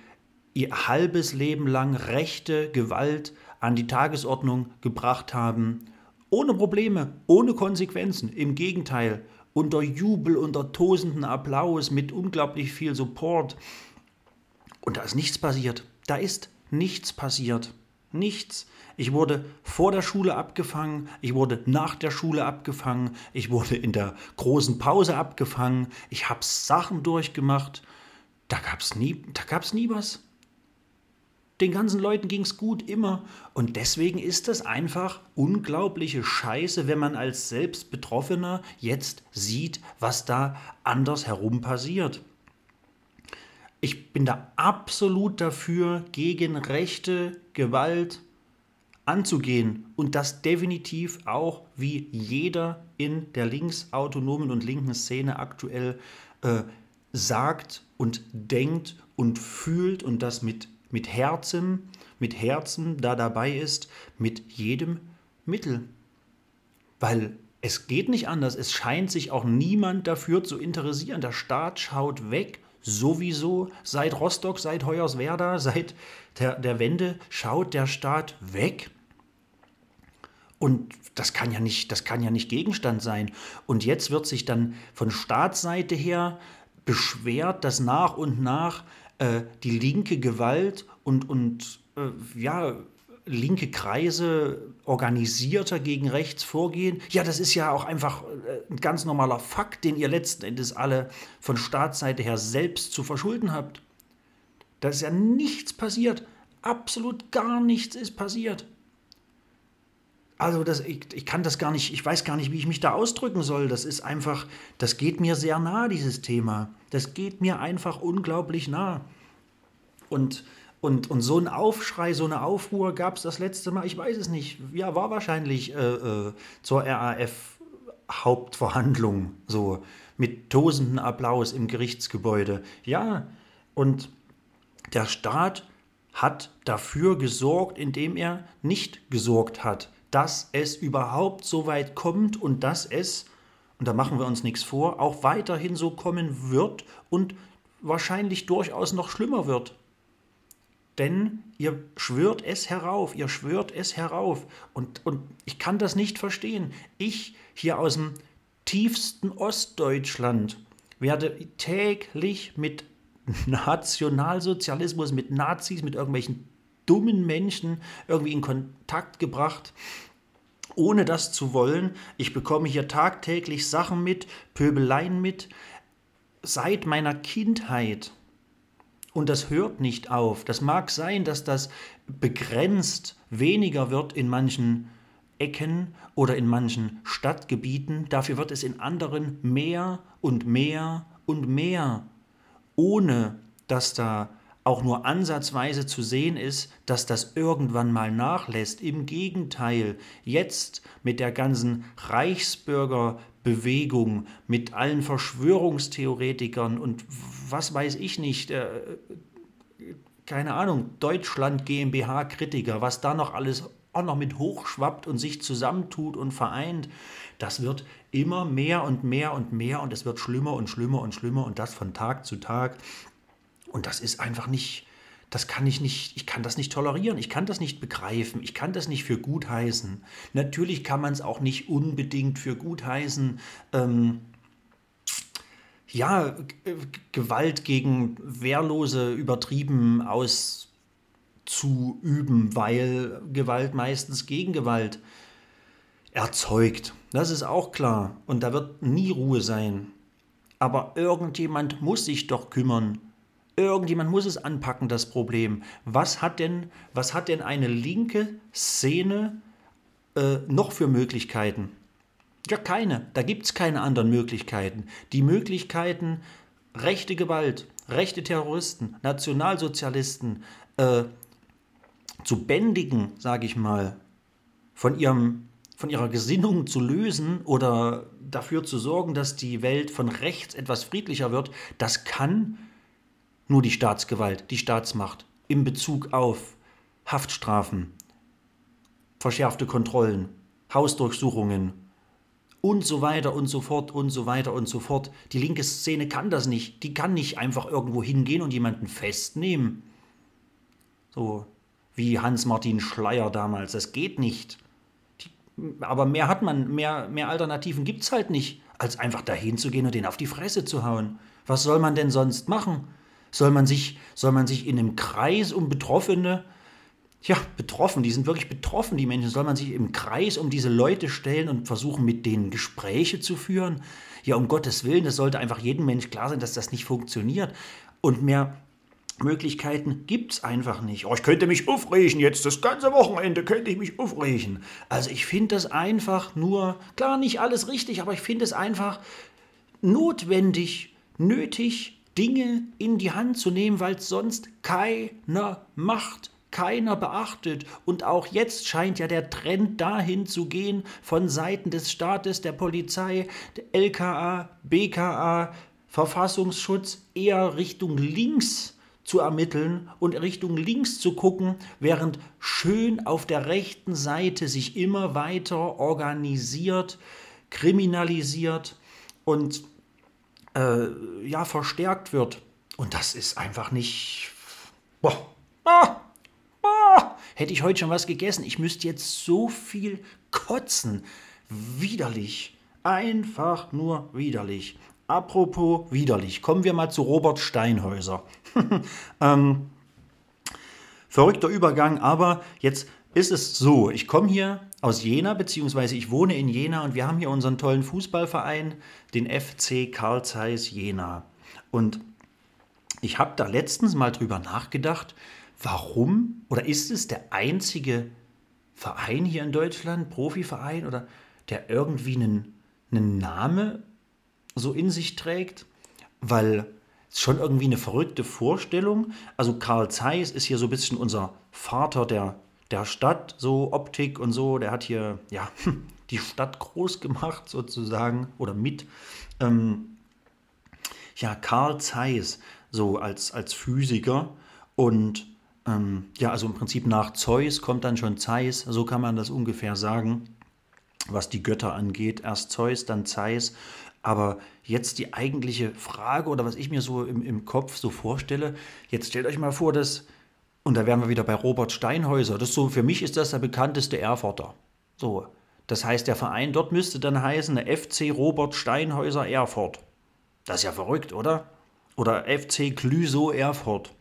[0.55, 5.87] ihr halbes Leben lang rechte Gewalt an die Tagesordnung gebracht haben,
[6.31, 8.29] ohne Probleme, ohne Konsequenzen.
[8.31, 13.57] Im Gegenteil, unter Jubel, unter tosenden Applaus, mit unglaublich viel Support.
[14.81, 15.85] Und da ist nichts passiert.
[16.07, 17.73] Da ist nichts passiert.
[18.13, 18.67] Nichts.
[18.97, 23.93] Ich wurde vor der Schule abgefangen, ich wurde nach der Schule abgefangen, ich wurde in
[23.93, 27.83] der großen Pause abgefangen, ich habe Sachen durchgemacht.
[28.49, 29.23] Da gab es nie,
[29.75, 30.26] nie was.
[31.61, 33.25] Den ganzen Leuten ging es gut immer.
[33.55, 40.57] Und deswegen ist das einfach unglaubliche Scheiße, wenn man als Selbstbetroffener jetzt sieht, was da
[40.85, 42.21] anders herum passiert.
[43.81, 48.21] Ich bin da absolut dafür, gegen rechte Gewalt
[49.07, 55.99] anzugehen und das definitiv auch wie jeder in der linksautonomen und linken Szene aktuell
[56.43, 56.63] äh,
[57.13, 63.91] sagt und denkt und fühlt und das mit mit Herzen, mit Herzen da dabei ist,
[64.17, 65.01] mit jedem
[65.45, 65.87] Mittel.
[67.01, 68.57] Weil es geht nicht anders.
[68.57, 71.21] Es scheint sich auch niemand dafür zu interessieren.
[71.21, 73.69] Der Staat schaut weg, sowieso.
[73.83, 75.95] Seit Rostock, seit Hoyerswerda, seit
[76.39, 78.89] der, der Wende schaut der Staat weg.
[80.59, 83.33] Und das kann ja nicht, das kann ja nicht Gegenstand sein.
[83.67, 86.39] Und jetzt wird sich dann von Staatsseite her
[86.87, 88.83] beschwert, dass nach und nach
[89.19, 92.77] äh, die linke Gewalt und, und äh, ja,
[93.27, 97.03] linke Kreise organisierter gegen rechts vorgehen.
[97.11, 100.75] Ja, das ist ja auch einfach äh, ein ganz normaler Fakt, den ihr letzten Endes
[100.75, 103.83] alle von Staatsseite her selbst zu verschulden habt.
[104.81, 106.25] Da ist ja nichts passiert.
[106.63, 108.67] Absolut gar nichts ist passiert.
[110.39, 112.81] Also das, ich, ich kann das gar nicht, ich weiß gar nicht, wie ich mich
[112.81, 113.69] da ausdrücken soll.
[113.69, 114.47] Das ist einfach,
[114.77, 116.69] das geht mir sehr nah, dieses Thema.
[116.91, 119.01] Das geht mir einfach unglaublich nah.
[120.11, 120.45] Und,
[120.83, 124.19] und, und so ein Aufschrei, so eine Aufruhr gab es das letzte Mal, ich weiß
[124.19, 124.59] es nicht.
[124.75, 129.83] Ja, war wahrscheinlich äh, äh, zur RAF-Hauptverhandlung so
[130.19, 132.63] mit tosenden Applaus im Gerichtsgebäude.
[132.85, 133.27] Ja,
[133.75, 134.11] und
[134.93, 135.67] der Staat
[136.13, 142.61] hat dafür gesorgt, indem er nicht gesorgt hat dass es überhaupt so weit kommt und
[142.65, 143.27] dass es,
[143.79, 147.35] und da machen wir uns nichts vor, auch weiterhin so kommen wird und
[147.83, 149.77] wahrscheinlich durchaus noch schlimmer wird.
[150.97, 154.47] Denn ihr schwört es herauf, ihr schwört es herauf.
[154.73, 156.73] Und, und ich kann das nicht verstehen.
[156.97, 158.15] Ich hier aus dem
[158.65, 160.57] tiefsten Ostdeutschland
[160.99, 162.85] werde täglich mit
[163.47, 166.49] Nationalsozialismus, mit Nazis, mit irgendwelchen
[166.87, 169.75] dummen Menschen irgendwie in Kontakt gebracht,
[170.77, 171.91] ohne das zu wollen.
[172.17, 175.49] Ich bekomme hier tagtäglich Sachen mit, Pöbeleien mit,
[176.43, 178.13] seit meiner Kindheit.
[179.13, 180.45] Und das hört nicht auf.
[180.45, 181.71] Das mag sein, dass das
[182.07, 184.91] begrenzt weniger wird in manchen
[185.39, 188.09] Ecken oder in manchen Stadtgebieten.
[188.09, 192.07] Dafür wird es in anderen mehr und mehr und mehr,
[192.77, 194.31] ohne dass da
[194.67, 198.83] auch nur ansatzweise zu sehen ist, dass das irgendwann mal nachlässt.
[198.83, 207.05] Im Gegenteil, jetzt mit der ganzen Reichsbürgerbewegung, mit allen Verschwörungstheoretikern und
[207.49, 208.67] was weiß ich nicht, äh,
[210.27, 215.43] keine Ahnung, Deutschland GmbH Kritiker, was da noch alles auch noch mit hochschwappt und sich
[215.43, 216.89] zusammentut und vereint,
[217.39, 221.15] das wird immer mehr und mehr und mehr und es wird schlimmer und schlimmer und
[221.15, 222.79] schlimmer und das von Tag zu Tag.
[223.77, 224.87] Und das ist einfach nicht,
[225.29, 228.55] das kann ich nicht, ich kann das nicht tolerieren, ich kann das nicht begreifen, ich
[228.55, 230.03] kann das nicht für gut heißen.
[230.33, 233.39] Natürlich kann man es auch nicht unbedingt für gut heißen.
[233.75, 234.23] Ähm,
[235.89, 236.37] ja,
[237.13, 240.67] Gewalt gegen Wehrlose übertrieben auszuüben,
[242.57, 245.01] weil Gewalt meistens Gegengewalt
[246.13, 246.95] erzeugt.
[247.13, 248.17] Das ist auch klar.
[248.25, 249.89] Und da wird nie Ruhe sein.
[250.59, 253.03] Aber irgendjemand muss sich doch kümmern
[253.57, 255.63] Irgendjemand muss es anpacken, das Problem.
[255.87, 259.41] Was hat denn, was hat denn eine linke Szene
[260.15, 261.71] äh, noch für Möglichkeiten?
[262.51, 263.07] Ja, keine.
[263.15, 264.85] Da gibt es keine anderen Möglichkeiten.
[265.13, 266.21] Die Möglichkeiten,
[266.75, 270.45] rechte Gewalt, rechte Terroristen, Nationalsozialisten
[270.77, 271.05] äh,
[272.25, 273.97] zu bändigen, sage ich mal,
[274.75, 280.11] von, ihrem, von ihrer Gesinnung zu lösen oder dafür zu sorgen, dass die Welt von
[280.11, 282.59] rechts etwas friedlicher wird, das kann
[283.49, 286.57] nur die Staatsgewalt, die Staatsmacht in Bezug auf
[287.07, 287.93] Haftstrafen,
[289.21, 290.29] verschärfte Kontrollen,
[290.73, 291.73] Hausdurchsuchungen
[292.61, 295.11] und so weiter und so fort und so weiter und so fort.
[295.33, 296.83] Die linke Szene kann das nicht.
[296.83, 299.85] Die kann nicht einfach irgendwo hingehen und jemanden festnehmen.
[301.11, 301.47] So
[301.95, 303.73] wie Hans-Martin Schleier damals.
[303.73, 304.59] Das geht nicht.
[305.21, 305.31] Die,
[305.81, 309.71] aber mehr hat man, mehr, mehr Alternativen gibt es halt nicht, als einfach dahin zu
[309.71, 311.21] gehen und den auf die Fresse zu hauen.
[311.47, 312.89] Was soll man denn sonst machen?
[313.31, 316.45] Soll man sich, soll man sich in einem Kreis um Betroffene,
[317.23, 320.69] ja, betroffen, die sind wirklich betroffen, die Menschen, soll man sich im Kreis um diese
[320.69, 323.83] Leute stellen und versuchen, mit denen Gespräche zu führen?
[324.23, 327.53] Ja, um Gottes Willen, das sollte einfach jedem Mensch klar sein, dass das nicht funktioniert.
[328.01, 328.57] Und mehr
[329.19, 331.07] Möglichkeiten gibt es einfach nicht.
[331.07, 334.63] Oh, ich könnte mich aufregen jetzt, das ganze Wochenende könnte ich mich aufregen.
[334.89, 339.01] Also ich finde das einfach nur, klar nicht alles richtig, aber ich finde es einfach
[339.81, 347.67] notwendig, nötig, Dinge in die Hand zu nehmen, weil es sonst keiner macht, keiner beachtet.
[347.85, 352.53] Und auch jetzt scheint ja der Trend dahin zu gehen, von Seiten des Staates, der
[352.53, 355.53] Polizei, der LKA, BKA,
[355.87, 363.47] Verfassungsschutz eher Richtung links zu ermitteln und Richtung links zu gucken, während schön auf der
[363.47, 366.99] rechten Seite sich immer weiter organisiert,
[367.51, 368.77] kriminalisiert
[369.25, 369.63] und
[370.57, 370.89] äh,
[371.27, 372.43] ja, verstärkt wird.
[372.77, 374.33] Und das ist einfach nicht.
[375.01, 375.31] Boah.
[375.65, 375.97] Ah,
[376.63, 378.45] ah, hätte ich heute schon was gegessen.
[378.45, 381.05] Ich müsste jetzt so viel kotzen.
[381.49, 382.57] Widerlich.
[382.83, 384.79] Einfach nur widerlich.
[385.09, 388.25] Apropos widerlich, kommen wir mal zu Robert Steinhäuser.
[389.21, 389.71] ähm,
[391.09, 396.37] verrückter Übergang, aber jetzt ist es so, ich komme hier aus Jena, beziehungsweise ich wohne
[396.37, 398.75] in Jena und wir haben hier unseren tollen Fußballverein,
[399.15, 401.25] den FC Karl Zeiss Jena.
[401.71, 401.99] Und
[403.01, 405.15] ich habe da letztens mal drüber nachgedacht,
[405.63, 408.11] warum oder ist es der einzige
[408.75, 411.09] Verein hier in Deutschland, Profiverein oder
[411.49, 412.53] der irgendwie einen,
[412.91, 413.83] einen Name
[414.55, 415.65] so in sich trägt?
[416.21, 416.67] Weil
[417.11, 419.13] es schon irgendwie eine verrückte Vorstellung.
[419.39, 422.39] Also Karl Zeiss ist hier so ein bisschen unser Vater der
[422.71, 425.49] der Stadt, so Optik und so, der hat hier ja
[426.11, 428.87] die Stadt groß gemacht sozusagen oder mit.
[429.41, 429.97] Ähm,
[431.17, 434.31] ja, Karl Zeiss, so als, als Physiker
[434.75, 435.27] und
[435.67, 439.31] ähm, ja, also im Prinzip nach Zeus kommt dann schon Zeiss, so kann man das
[439.31, 440.29] ungefähr sagen,
[441.09, 442.21] was die Götter angeht.
[442.21, 443.55] Erst Zeus, dann Zeiss.
[444.03, 448.55] Aber jetzt die eigentliche Frage oder was ich mir so im, im Kopf so vorstelle,
[448.89, 450.07] jetzt stellt euch mal vor, dass
[450.67, 452.39] und da wären wir wieder bei Robert Steinhäuser.
[452.39, 454.55] Das so, für mich ist das der bekannteste Erfurter.
[454.97, 455.29] So.
[455.69, 459.79] Das heißt, der Verein dort müsste dann heißen, FC Robert Steinhäuser Erfurt.
[460.45, 461.47] Das ist ja verrückt, oder?
[461.95, 463.95] Oder FC Clüso Erfurt.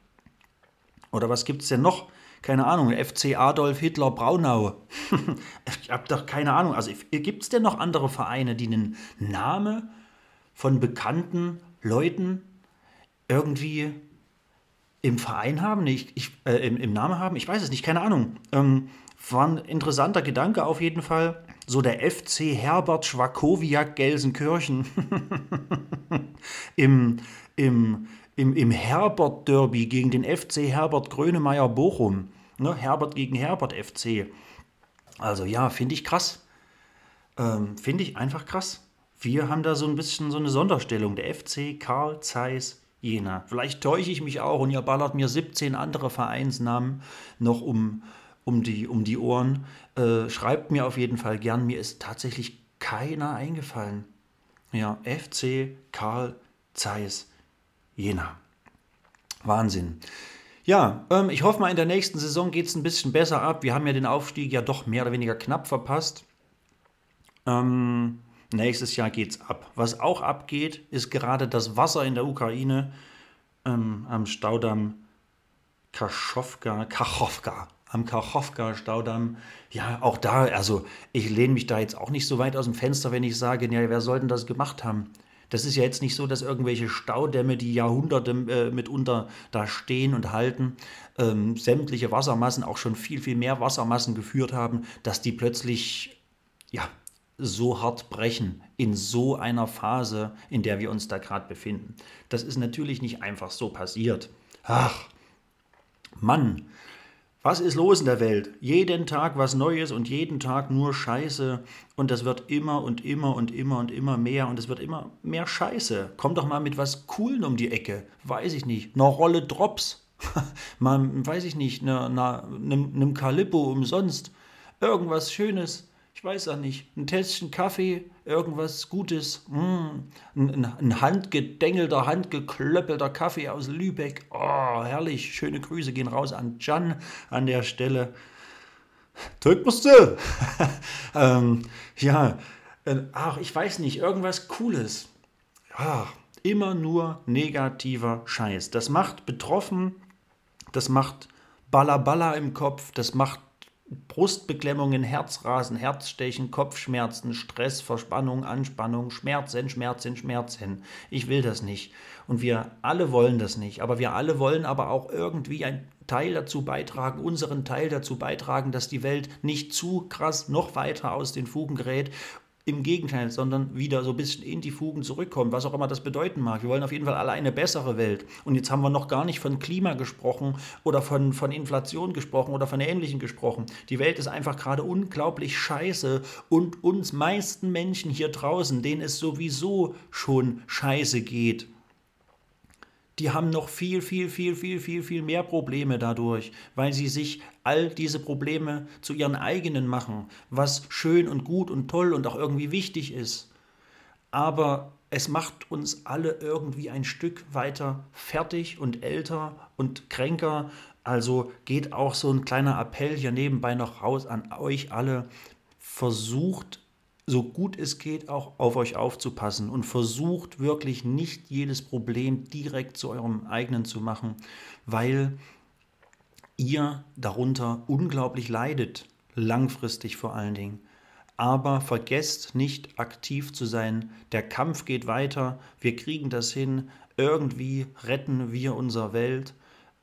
[1.11, 2.07] Oder was gibt es denn noch?
[2.41, 4.81] Keine Ahnung, FC Adolf Hitler Braunau.
[5.83, 6.73] ich habe doch keine Ahnung.
[6.73, 9.91] Also gibt es denn noch andere Vereine, die einen Namen
[10.55, 12.41] von bekannten Leuten
[13.27, 13.93] irgendwie
[15.05, 18.01] im Verein haben, nicht, ich, äh, im, im Namen haben, ich weiß es nicht, keine
[18.01, 18.37] Ahnung.
[18.51, 18.89] Ähm,
[19.29, 21.43] war ein interessanter Gedanke auf jeden Fall.
[21.67, 24.85] So der FC Herbert Schwakowiak Gelsenkirchen
[26.75, 27.17] im,
[27.55, 32.29] im, im, im Herbert-Derby gegen den FC Herbert Grönemeyer Bochum.
[32.57, 34.27] Ne, Herbert gegen Herbert FC.
[35.19, 36.47] Also ja, finde ich krass.
[37.37, 38.87] Ähm, finde ich einfach krass.
[39.19, 41.15] Wir haben da so ein bisschen so eine Sonderstellung.
[41.15, 43.43] Der FC Karl Zeiss Jena.
[43.45, 47.03] Vielleicht täusche ich mich auch und ihr ballert mir 17 andere Vereinsnamen
[47.37, 48.01] noch um,
[48.43, 49.65] um, die, um die Ohren.
[49.95, 51.67] Äh, schreibt mir auf jeden Fall gern.
[51.67, 54.05] Mir ist tatsächlich keiner eingefallen.
[54.71, 56.35] Ja, FC Karl
[56.73, 57.29] Zeiss
[57.95, 58.37] Jena.
[59.43, 59.99] Wahnsinn.
[60.63, 63.61] Ja, ähm, ich hoffe mal, in der nächsten Saison geht es ein bisschen besser ab.
[63.61, 66.25] Wir haben ja den Aufstieg ja doch mehr oder weniger knapp verpasst.
[67.45, 68.19] Ähm,
[68.53, 69.71] Nächstes Jahr geht's ab.
[69.75, 72.93] Was auch abgeht, ist gerade das Wasser in der Ukraine
[73.65, 74.95] ähm, am Staudamm
[75.91, 79.37] Kachowka, Kachowka, am Kachowka-Staudamm.
[79.71, 82.73] Ja, auch da, also ich lehne mich da jetzt auch nicht so weit aus dem
[82.73, 85.09] Fenster, wenn ich sage, ja, wer soll denn das gemacht haben?
[85.49, 90.13] Das ist ja jetzt nicht so, dass irgendwelche Staudämme, die Jahrhunderte äh, mitunter da stehen
[90.13, 90.75] und halten,
[91.17, 96.21] ähm, sämtliche Wassermassen, auch schon viel, viel mehr Wassermassen geführt haben, dass die plötzlich,
[96.71, 96.89] ja,
[97.37, 101.95] so hart brechen in so einer Phase, in der wir uns da gerade befinden.
[102.29, 104.29] Das ist natürlich nicht einfach so passiert.
[104.63, 105.07] Ach,
[106.19, 106.65] Mann,
[107.45, 108.55] was ist los in der Welt?
[108.59, 111.63] Jeden Tag was Neues und jeden Tag nur Scheiße.
[111.95, 115.11] Und das wird immer und immer und immer und immer mehr und es wird immer
[115.21, 116.13] mehr Scheiße.
[116.17, 118.07] Komm doch mal mit was Coolen um die Ecke.
[118.23, 118.95] Weiß ich nicht.
[118.95, 120.07] Eine Rolle Drops.
[120.79, 124.31] mal, weiß ich nicht, einem eine, Kalippo umsonst.
[124.81, 125.87] Irgendwas Schönes
[126.25, 129.89] weiß auch nicht, ein Tässchen Kaffee, irgendwas Gutes, mm,
[130.35, 134.25] ein, ein handgedengelter, handgeklöppelter Kaffee aus Lübeck.
[134.31, 135.35] Oh, herrlich.
[135.35, 136.95] Schöne Grüße gehen raus an Jan
[137.29, 138.13] an der Stelle.
[139.39, 140.17] Drück musst du.
[141.15, 141.61] ähm,
[141.97, 142.39] ja,
[142.85, 145.09] äh, ach, ich weiß nicht, irgendwas Cooles.
[145.75, 146.11] Ach,
[146.41, 148.71] immer nur negativer Scheiß.
[148.71, 149.95] Das macht betroffen,
[150.71, 151.27] das macht
[151.69, 153.39] Balla im Kopf, das macht
[154.07, 160.83] Brustbeklemmungen, Herzrasen, Herzstechen, Kopfschmerzen, Stress, Verspannung, Anspannung, Schmerzen, Schmerzen, Schmerzen.
[161.11, 161.93] Ich will das nicht.
[162.27, 163.81] Und wir alle wollen das nicht.
[163.81, 168.71] Aber wir alle wollen aber auch irgendwie ein Teil dazu beitragen, unseren Teil dazu beitragen,
[168.71, 172.11] dass die Welt nicht zu krass noch weiter aus den Fugen gerät
[172.67, 176.03] im Gegenteil, sondern wieder so ein bisschen in die Fugen zurückkommen, was auch immer das
[176.03, 176.63] bedeuten mag.
[176.63, 178.25] Wir wollen auf jeden Fall alle eine bessere Welt.
[178.43, 182.55] Und jetzt haben wir noch gar nicht von Klima gesprochen oder von, von Inflation gesprochen
[182.55, 183.67] oder von Ähnlichem gesprochen.
[183.89, 189.19] Die Welt ist einfach gerade unglaublich scheiße und uns meisten Menschen hier draußen, denen es
[189.19, 191.67] sowieso schon scheiße geht,
[193.19, 197.41] die haben noch viel, viel, viel, viel, viel, viel mehr Probleme dadurch, weil sie sich
[197.63, 202.35] all diese Probleme zu ihren eigenen machen, was schön und gut und toll und auch
[202.35, 203.51] irgendwie wichtig ist.
[204.31, 210.71] Aber es macht uns alle irgendwie ein Stück weiter fertig und älter und kränker.
[211.05, 215.29] Also geht auch so ein kleiner Appell hier nebenbei noch raus an euch alle.
[215.79, 216.81] versucht,
[217.27, 222.97] so gut es geht, auch auf euch aufzupassen und versucht wirklich nicht jedes Problem direkt
[222.97, 224.35] zu eurem eigenen zu machen,
[224.85, 225.37] weil
[226.55, 230.79] ihr darunter unglaublich leidet, langfristig vor allen Dingen.
[231.37, 234.11] Aber vergesst nicht aktiv zu sein.
[234.31, 235.59] Der Kampf geht weiter.
[235.81, 236.89] Wir kriegen das hin.
[237.17, 239.53] Irgendwie retten wir unsere Welt.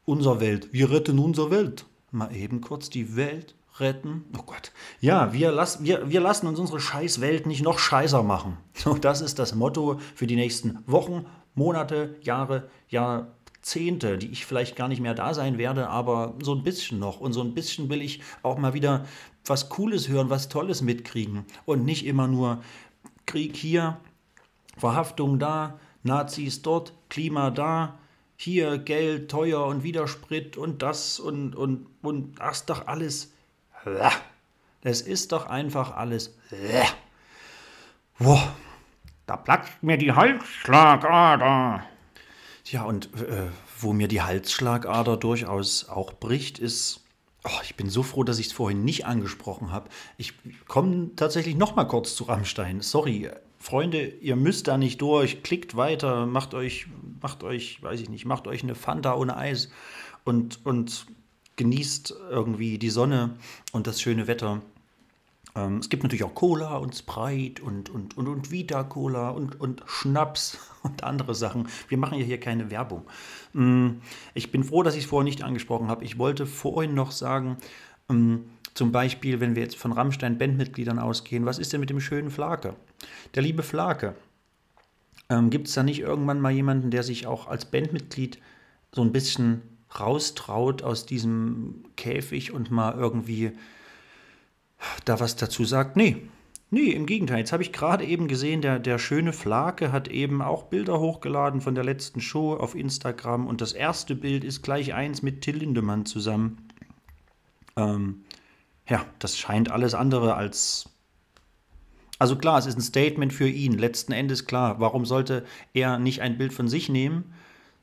[0.05, 0.73] Unser Welt.
[0.75, 1.87] Wir retten unsere Welt.
[2.11, 4.25] Mal eben kurz die Welt retten.
[4.37, 4.73] Oh Gott.
[5.01, 8.59] Ja, wir, lass, wir, wir lassen uns unsere Scheißwelt nicht noch scheißer machen.
[8.75, 14.77] So, das ist das Motto für die nächsten Wochen, Monate, Jahre, Jahrzehnte, die ich vielleicht
[14.77, 17.21] gar nicht mehr da sein werde, aber so ein bisschen noch.
[17.21, 19.05] Und so ein bisschen will ich auch mal wieder
[19.45, 21.45] was Cooles hören, was Tolles mitkriegen.
[21.65, 22.63] Und nicht immer nur
[23.27, 23.99] Krieg hier,
[24.77, 27.99] Verhaftung da, Nazis dort, Klima da,
[28.37, 33.33] hier Geld teuer und Widersprit und das und, und, und das ist doch alles.
[34.83, 36.35] Das ist doch einfach alles.
[38.19, 38.55] Boah,
[39.27, 41.85] da platzt mir die Halsschlagader.
[42.67, 47.03] Ja, und äh, wo mir die Halsschlagader durchaus auch bricht, ist
[47.45, 49.89] Oh, ich bin so froh, dass ich es vorhin nicht angesprochen habe.
[50.17, 50.35] Ich
[50.69, 52.83] komme tatsächlich noch mal kurz zu Rammstein.
[52.83, 55.43] Sorry, Freunde, ihr müsst da nicht durch.
[55.43, 56.87] Klickt weiter, macht euch,
[57.21, 59.71] macht euch, weiß ich nicht, macht euch eine Fanta ohne Eis
[60.25, 61.07] und, und
[61.63, 63.37] genießt irgendwie die Sonne
[63.71, 64.63] und das schöne Wetter.
[65.55, 69.85] Ähm, es gibt natürlich auch Cola und Sprite und, und, und, und Vita-Cola und, und
[69.87, 71.69] Schnaps und andere Sachen.
[71.89, 73.05] Wir machen ja hier keine Werbung.
[73.53, 74.01] Mm,
[74.35, 76.05] ich bin froh, dass ich es vorher nicht angesprochen habe.
[76.05, 77.59] Ich wollte vorhin noch sagen,
[78.09, 78.39] mm,
[78.75, 82.75] zum Beispiel, wenn wir jetzt von Rammstein-Bandmitgliedern ausgehen, was ist denn mit dem schönen Flake?
[83.37, 84.17] Der liebe Flake.
[85.29, 88.41] Ähm, Gibt es da nicht irgendwann mal jemanden, der sich auch als Bandmitglied
[88.91, 93.53] so ein bisschen raustraut aus diesem Käfig und mal irgendwie
[95.05, 95.97] da was dazu sagt.
[95.97, 96.23] Nee,
[96.71, 97.39] nee, im Gegenteil.
[97.39, 101.61] Jetzt habe ich gerade eben gesehen, der, der schöne Flake hat eben auch Bilder hochgeladen
[101.61, 105.57] von der letzten Show auf Instagram und das erste Bild ist gleich eins mit Till
[105.57, 106.69] Lindemann zusammen.
[107.77, 108.23] Ähm,
[108.89, 110.89] ja, das scheint alles andere als.
[112.19, 113.73] Also klar, es ist ein Statement für ihn.
[113.79, 114.79] Letzten Endes klar.
[114.79, 117.33] Warum sollte er nicht ein Bild von sich nehmen?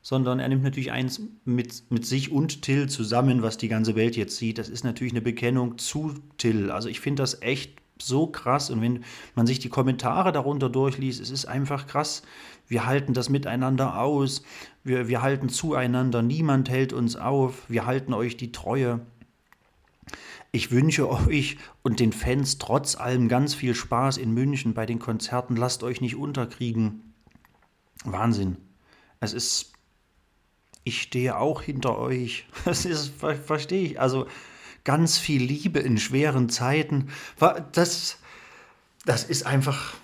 [0.02, 4.16] Sondern er nimmt natürlich eins mit, mit sich und Till zusammen, was die ganze Welt
[4.16, 4.58] jetzt sieht.
[4.58, 6.70] Das ist natürlich eine Bekennung zu Till.
[6.70, 11.20] Also ich finde das echt so krass und wenn man sich die Kommentare darunter durchliest,
[11.20, 12.22] es ist einfach krass.
[12.66, 14.42] Wir halten das miteinander aus,
[14.84, 19.00] wir, wir halten zueinander, niemand hält uns auf, wir halten euch die Treue.
[20.52, 24.98] Ich wünsche euch und den Fans trotz allem ganz viel Spaß in München bei den
[24.98, 25.56] Konzerten.
[25.56, 27.12] Lasst euch nicht unterkriegen.
[28.04, 28.56] Wahnsinn.
[29.20, 29.72] Es ist
[30.84, 32.46] ich stehe auch hinter euch.
[32.64, 33.12] Das ist,
[33.44, 34.00] verstehe ich.
[34.00, 34.26] Also
[34.84, 37.08] ganz viel Liebe in schweren Zeiten.
[37.72, 38.18] Das,
[39.04, 39.94] das ist einfach,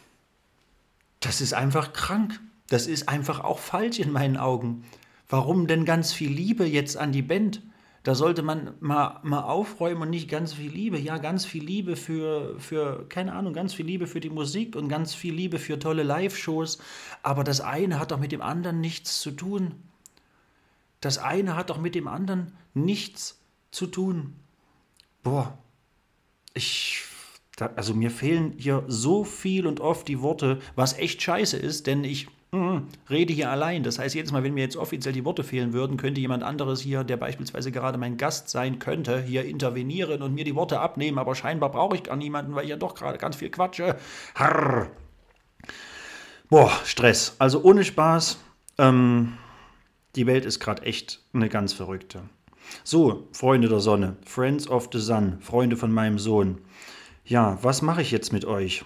[1.21, 2.41] das ist einfach krank.
[2.69, 4.85] Das ist einfach auch falsch in meinen Augen.
[5.29, 7.63] Warum denn ganz viel Liebe jetzt an die Band?
[8.03, 10.99] Da sollte man mal, mal aufräumen und nicht ganz viel Liebe.
[10.99, 14.89] Ja, ganz viel Liebe für, für, keine Ahnung, ganz viel Liebe für die Musik und
[14.89, 16.79] ganz viel Liebe für tolle Live-Shows.
[17.25, 19.75] Aber das eine hat doch mit dem anderen nichts zu tun.
[21.01, 23.41] Das eine hat doch mit dem anderen nichts
[23.71, 24.35] zu tun.
[25.23, 25.59] Boah,
[26.57, 27.03] ich,
[27.57, 31.87] da, also mir fehlen hier so viel und oft die Worte, was echt scheiße ist,
[31.87, 32.79] denn ich mm,
[33.11, 33.83] rede hier allein.
[33.83, 36.81] Das heißt, jedes Mal, wenn mir jetzt offiziell die Worte fehlen würden, könnte jemand anderes
[36.81, 41.19] hier, der beispielsweise gerade mein Gast sein könnte, hier intervenieren und mir die Worte abnehmen.
[41.19, 43.97] Aber scheinbar brauche ich gar niemanden, weil ich ja doch gerade ganz viel quatsche.
[44.35, 44.91] Harr.
[46.49, 47.37] Boah, Stress.
[47.39, 48.39] Also ohne Spaß.
[48.79, 49.35] Ähm,
[50.17, 52.23] die Welt ist gerade echt eine ganz verrückte.
[52.83, 56.59] So, Freunde der Sonne, Friends of the Sun, Freunde von meinem Sohn.
[57.25, 58.85] Ja, was mache ich jetzt mit euch?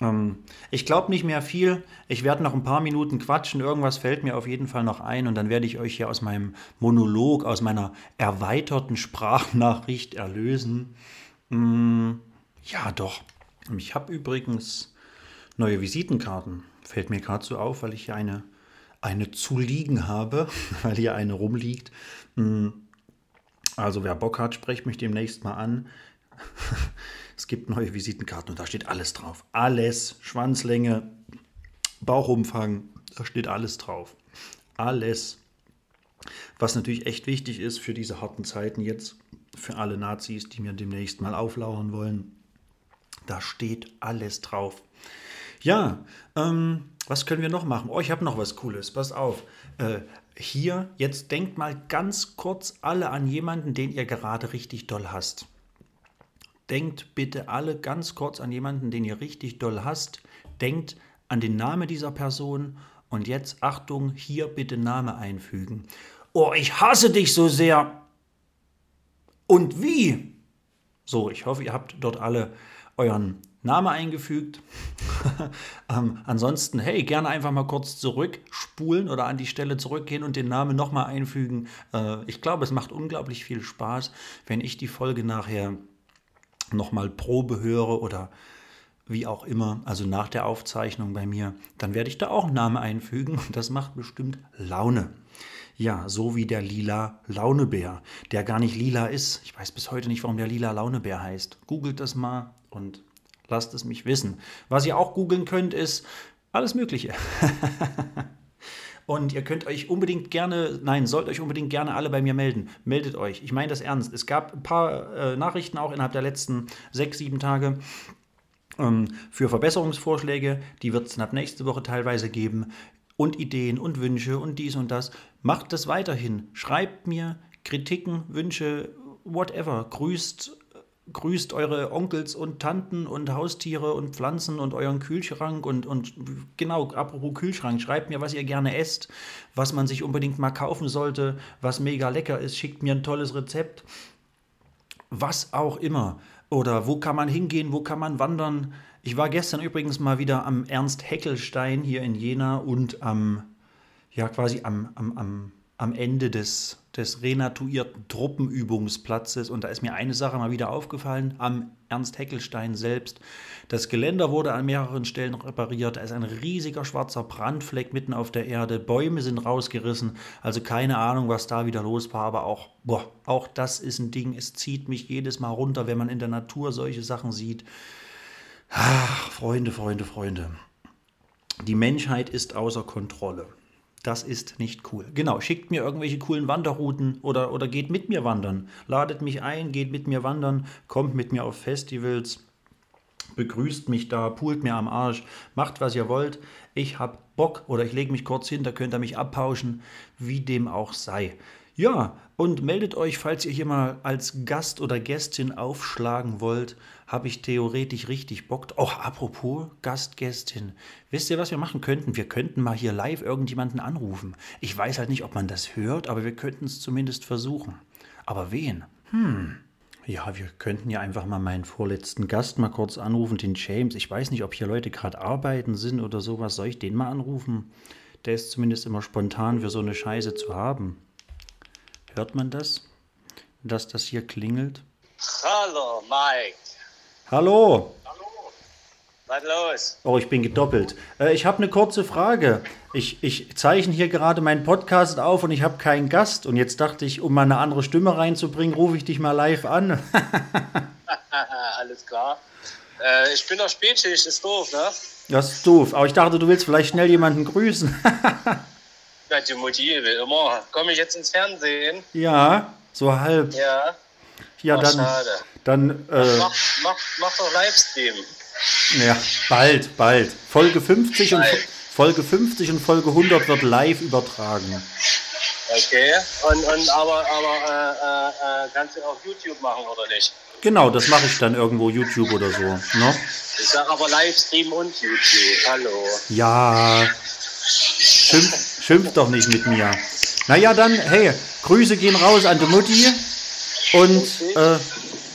[0.00, 0.38] Ähm,
[0.70, 1.82] ich glaube nicht mehr viel.
[2.08, 3.60] Ich werde noch ein paar Minuten quatschen.
[3.60, 6.22] Irgendwas fällt mir auf jeden Fall noch ein und dann werde ich euch hier aus
[6.22, 10.94] meinem Monolog, aus meiner erweiterten Sprachnachricht erlösen.
[11.50, 12.20] Ähm,
[12.64, 13.22] ja, doch.
[13.76, 14.94] Ich habe übrigens
[15.56, 16.64] neue Visitenkarten.
[16.82, 18.42] Fällt mir gerade so auf, weil ich hier eine
[19.00, 20.48] eine zu liegen habe,
[20.82, 21.90] weil hier eine rumliegt.
[22.36, 22.72] Hm.
[23.76, 25.88] Also wer Bock hat, sprecht mich demnächst mal an.
[27.36, 29.46] Es gibt neue Visitenkarten und da steht alles drauf.
[29.52, 30.16] Alles.
[30.20, 31.10] Schwanzlänge,
[32.02, 34.14] Bauchumfang, da steht alles drauf.
[34.76, 35.38] Alles.
[36.58, 39.16] Was natürlich echt wichtig ist für diese harten Zeiten jetzt,
[39.56, 42.32] für alle Nazis, die mir demnächst mal auflauern wollen.
[43.26, 44.82] Da steht alles drauf.
[45.62, 46.04] Ja,
[46.36, 47.90] ähm, was können wir noch machen?
[47.90, 48.92] Oh, ich habe noch was Cooles.
[48.92, 49.42] Pass auf.
[49.78, 50.02] Äh,
[50.36, 55.46] hier, jetzt denkt mal ganz kurz alle an jemanden, den ihr gerade richtig doll hasst.
[56.70, 60.22] denkt bitte alle ganz kurz an jemanden, den ihr richtig doll hasst.
[60.60, 60.96] Denkt
[61.26, 65.88] an den Namen dieser Person und jetzt Achtung, hier bitte Name einfügen.
[66.32, 68.02] Oh, ich hasse dich so sehr.
[69.48, 70.36] Und wie?
[71.04, 72.52] So, ich hoffe, ihr habt dort alle
[72.96, 74.60] euren Namen eingefügt.
[75.88, 80.48] ähm, ansonsten, hey, gerne einfach mal kurz zurückspulen oder an die Stelle zurückgehen und den
[80.48, 81.68] Namen nochmal einfügen.
[81.92, 84.12] Äh, ich glaube, es macht unglaublich viel Spaß,
[84.46, 85.74] wenn ich die Folge nachher
[86.72, 88.30] nochmal Probe höre oder
[89.06, 92.54] wie auch immer, also nach der Aufzeichnung bei mir, dann werde ich da auch einen
[92.54, 95.12] Namen einfügen und das macht bestimmt Laune.
[95.76, 99.40] Ja, so wie der lila Launebär, der gar nicht lila ist.
[99.44, 101.66] Ich weiß bis heute nicht, warum der lila Launebär heißt.
[101.66, 103.02] Googelt das mal und
[103.50, 104.38] lasst es mich wissen.
[104.68, 106.06] Was ihr auch googeln könnt, ist
[106.52, 107.12] alles Mögliche.
[109.06, 112.68] Und ihr könnt euch unbedingt gerne, nein, sollt euch unbedingt gerne alle bei mir melden.
[112.84, 113.42] Meldet euch.
[113.42, 114.14] Ich meine das ernst.
[114.14, 117.78] Es gab ein paar äh, Nachrichten auch innerhalb der letzten sechs, sieben Tage
[118.78, 120.60] ähm, für Verbesserungsvorschläge.
[120.82, 122.72] Die wird es ab nächste Woche teilweise geben.
[123.16, 125.10] Und Ideen und Wünsche und dies und das.
[125.42, 126.48] Macht das weiterhin.
[126.52, 128.94] Schreibt mir Kritiken, Wünsche,
[129.24, 129.88] whatever.
[129.90, 130.56] Grüßt
[131.12, 136.14] grüßt eure Onkels und Tanten und Haustiere und Pflanzen und euren Kühlschrank und, und
[136.56, 139.08] genau, apropos Kühlschrank, schreibt mir, was ihr gerne esst,
[139.54, 143.34] was man sich unbedingt mal kaufen sollte, was mega lecker ist, schickt mir ein tolles
[143.34, 143.84] Rezept,
[145.10, 146.20] was auch immer.
[146.48, 148.74] Oder wo kann man hingehen, wo kann man wandern.
[149.02, 153.44] Ich war gestern übrigens mal wieder am Ernst Heckelstein hier in Jena und am,
[154.10, 159.48] ja quasi am, am, am am Ende des, des renatuierten Truppenübungsplatzes.
[159.48, 163.18] Und da ist mir eine Sache mal wieder aufgefallen, am Ernst Heckelstein selbst.
[163.68, 165.96] Das Geländer wurde an mehreren Stellen repariert.
[165.96, 168.78] Da ist ein riesiger schwarzer Brandfleck mitten auf der Erde.
[168.78, 170.18] Bäume sind rausgerissen.
[170.42, 172.26] Also keine Ahnung, was da wieder los war.
[172.26, 174.34] Aber auch, boah, auch das ist ein Ding.
[174.36, 177.64] Es zieht mich jedes Mal runter, wenn man in der Natur solche Sachen sieht.
[178.68, 180.50] Ach, Freunde, Freunde, Freunde.
[181.66, 183.46] Die Menschheit ist außer Kontrolle.
[184.02, 185.06] Das ist nicht cool.
[185.14, 188.68] Genau, schickt mir irgendwelche coolen Wanderrouten oder, oder geht mit mir wandern.
[188.86, 192.46] Ladet mich ein, geht mit mir wandern, kommt mit mir auf Festivals,
[193.36, 195.22] begrüßt mich da, pult mir am Arsch,
[195.54, 196.38] macht was ihr wollt.
[196.72, 199.82] Ich hab Bock oder ich lege mich kurz hin, da könnt ihr mich abpauschen,
[200.18, 201.36] wie dem auch sei.
[201.76, 206.76] Ja, und meldet euch, falls ihr hier mal als Gast oder Gästin aufschlagen wollt,
[207.10, 208.68] habe ich theoretisch richtig Bock.
[208.76, 210.72] Auch apropos Gastgästin.
[211.10, 212.14] Wisst ihr, was wir machen könnten?
[212.16, 214.36] Wir könnten mal hier live irgendjemanden anrufen.
[214.60, 217.74] Ich weiß halt nicht, ob man das hört, aber wir könnten es zumindest versuchen.
[218.26, 218.84] Aber wen?
[219.10, 219.56] Hm.
[220.06, 223.96] Ja, wir könnten ja einfach mal meinen vorletzten Gast mal kurz anrufen, den James.
[223.96, 226.54] Ich weiß nicht, ob hier Leute gerade arbeiten sind oder sowas.
[226.54, 227.72] Soll ich den mal anrufen?
[228.24, 231.02] Der ist zumindest immer spontan für so eine Scheiße zu haben.
[232.14, 232.88] Hört man das?
[233.64, 234.84] Dass das hier klingelt?
[235.42, 236.79] Hallo, Mike.
[237.30, 237.94] Hallo.
[238.04, 238.52] Hallo.
[239.28, 239.98] Was los?
[240.02, 240.96] Oh, ich bin gedoppelt.
[241.20, 242.60] Äh, ich habe eine kurze Frage.
[242.92, 246.46] Ich, ich zeichne hier gerade meinen Podcast auf und ich habe keinen Gast.
[246.46, 249.64] Und jetzt dachte ich, um mal eine andere Stimme reinzubringen, rufe ich dich mal live
[249.64, 250.02] an.
[251.78, 252.38] Alles klar.
[253.00, 254.88] Äh, ich bin auf Spätschicht, ist doof, ne?
[255.28, 255.94] Das ist doof.
[255.94, 257.94] Aber ich dachte, du willst vielleicht schnell jemanden grüßen.
[259.30, 260.60] Ja, die Mutti will immer.
[260.72, 262.02] Komme ich jetzt ins Fernsehen?
[262.12, 263.54] Ja, so halb.
[263.54, 263.94] Ja.
[264.60, 264.92] Ja, Ach, dann.
[264.96, 265.30] schade.
[265.64, 265.90] Dann.
[266.10, 268.14] Äh, Mach, mach, mach doch Livestream.
[269.04, 269.16] ja,
[269.48, 270.30] bald, bald.
[270.50, 271.68] Folge 50 und Bald.
[271.94, 274.82] Folge 50 und Folge 100 wird live übertragen.
[275.68, 276.12] Okay.
[276.48, 280.32] Und, und aber, aber äh, äh, äh, kannst du auf YouTube machen oder nicht?
[280.62, 282.62] Genau, das mache ich dann irgendwo YouTube oder so.
[282.62, 283.18] Ne?
[283.58, 285.68] Ich sag aber Livestream und YouTube.
[285.68, 286.08] Hallo.
[286.28, 287.08] Ja.
[287.66, 289.90] Schimpf, schimpf doch nicht mit mir.
[290.48, 291.32] Naja, dann, hey,
[291.62, 293.06] Grüße gehen raus an die Mutti.
[293.92, 294.78] Und äh,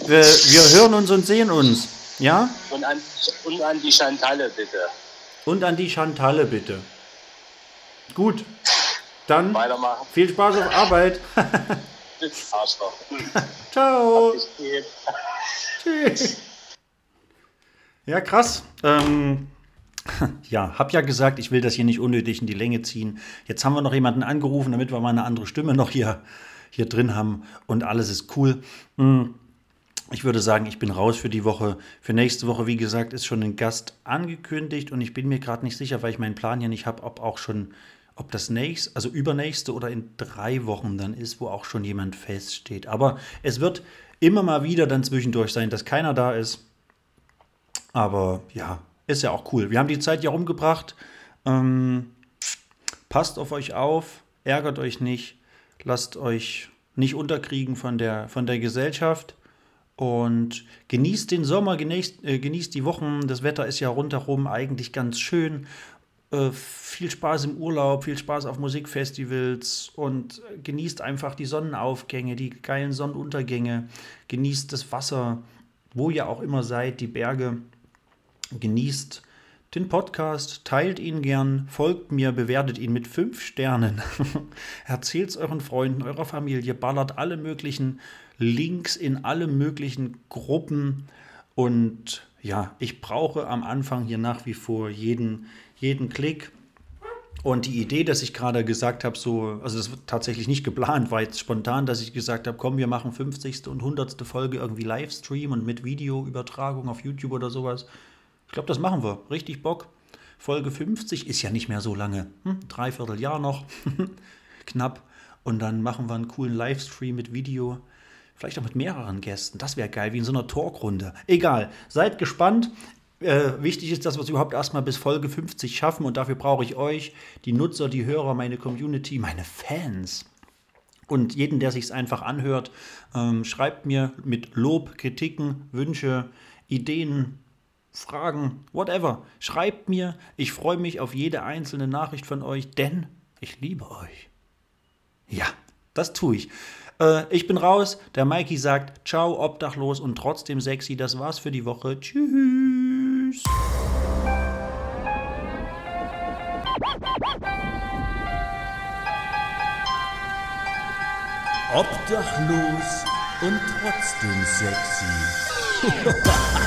[0.07, 1.87] wir, wir hören uns und sehen uns.
[2.19, 2.49] Ja?
[2.69, 3.01] Und an,
[3.43, 4.77] und an die Chantalle bitte.
[5.45, 6.79] Und an die Chantalle bitte.
[8.13, 8.43] Gut.
[9.27, 10.07] Dann Weitermachen.
[10.13, 11.19] viel Spaß auf Arbeit.
[12.51, 12.93] Arschloch.
[13.71, 14.33] Ciao.
[15.83, 16.37] Tschüss.
[18.05, 18.63] Ja, krass.
[18.83, 19.47] Ähm,
[20.49, 23.19] ja, hab ja gesagt, ich will das hier nicht unnötig in die Länge ziehen.
[23.47, 26.21] Jetzt haben wir noch jemanden angerufen, damit wir mal eine andere Stimme noch hier,
[26.69, 28.61] hier drin haben und alles ist cool.
[28.97, 29.35] Hm,
[30.11, 31.77] Ich würde sagen, ich bin raus für die Woche.
[31.99, 35.65] Für nächste Woche, wie gesagt, ist schon ein Gast angekündigt und ich bin mir gerade
[35.65, 37.73] nicht sicher, weil ich meinen Plan hier nicht habe, ob auch schon,
[38.15, 42.15] ob das nächste, also übernächste oder in drei Wochen dann ist, wo auch schon jemand
[42.15, 42.85] feststeht.
[42.85, 43.81] Aber es wird
[44.19, 46.67] immer mal wieder dann zwischendurch sein, dass keiner da ist.
[47.91, 49.71] Aber ja, ist ja auch cool.
[49.71, 50.95] Wir haben die Zeit ja rumgebracht.
[51.45, 52.11] Ähm,
[53.09, 55.37] passt auf euch auf, ärgert euch nicht,
[55.83, 59.35] lasst euch nicht unterkriegen von der, von der Gesellschaft
[59.97, 63.27] Und genießt den Sommer, genießt, äh, genießt die Wochen.
[63.27, 65.67] Das Wetter ist ja rundherum eigentlich ganz schön.
[66.31, 72.49] Äh, viel Spaß im Urlaub, viel Spaß auf Musikfestivals und genießt einfach die Sonnenaufgänge, die
[72.49, 73.87] geilen Sonnenuntergänge.
[74.27, 75.43] Genießt das Wasser,
[75.93, 77.57] wo ihr auch immer seid, die Berge.
[78.59, 79.21] Genießt
[79.75, 84.01] den Podcast, teilt ihn gern, folgt mir, bewertet ihn mit fünf Sternen.
[84.85, 87.99] Erzählt es euren Freunden, eurer Familie, ballert alle möglichen
[88.37, 91.07] Links in alle möglichen Gruppen.
[91.55, 96.51] Und ja, ich brauche am Anfang hier nach wie vor jeden, jeden Klick.
[97.43, 101.11] Und die Idee, dass ich gerade gesagt habe, so, also das wird tatsächlich nicht geplant,
[101.11, 103.67] war jetzt spontan, dass ich gesagt habe, komm, wir machen 50.
[103.67, 104.19] und 100.
[104.25, 107.85] Folge irgendwie Livestream und mit Videoübertragung auf YouTube oder sowas.
[108.47, 109.21] Ich glaube, das machen wir.
[109.29, 109.87] Richtig Bock.
[110.39, 112.27] Folge 50 ist ja nicht mehr so lange.
[112.43, 112.59] Hm?
[112.67, 113.65] Dreiviertel Jahr noch.
[114.65, 115.03] Knapp.
[115.43, 117.79] Und dann machen wir einen coolen Livestream mit Video.
[118.35, 119.57] Vielleicht auch mit mehreren Gästen.
[119.57, 121.13] Das wäre geil, wie in so einer Talkrunde.
[121.25, 121.71] Egal.
[121.87, 122.69] Seid gespannt.
[123.21, 126.05] Äh, wichtig ist, dass wir es überhaupt erstmal bis Folge 50 schaffen.
[126.05, 127.13] Und dafür brauche ich euch,
[127.45, 130.25] die Nutzer, die Hörer, meine Community, meine Fans.
[131.07, 132.71] Und jeden, der sich es einfach anhört,
[133.13, 136.29] ähm, schreibt mir mit Lob, Kritiken, Wünsche,
[136.67, 137.39] Ideen,
[137.91, 139.25] Fragen, whatever.
[139.39, 140.17] Schreibt mir.
[140.35, 143.07] Ich freue mich auf jede einzelne Nachricht von euch, denn
[143.39, 144.29] ich liebe euch.
[145.29, 145.45] Ja,
[145.93, 146.49] das tue ich.
[146.99, 147.99] Äh, ich bin raus.
[148.15, 150.95] Der Mikey sagt, ciao, obdachlos und trotzdem sexy.
[150.95, 151.99] Das war's für die Woche.
[151.99, 153.43] Tschüss.
[161.73, 163.03] Obdachlos
[163.41, 165.05] und trotzdem sexy.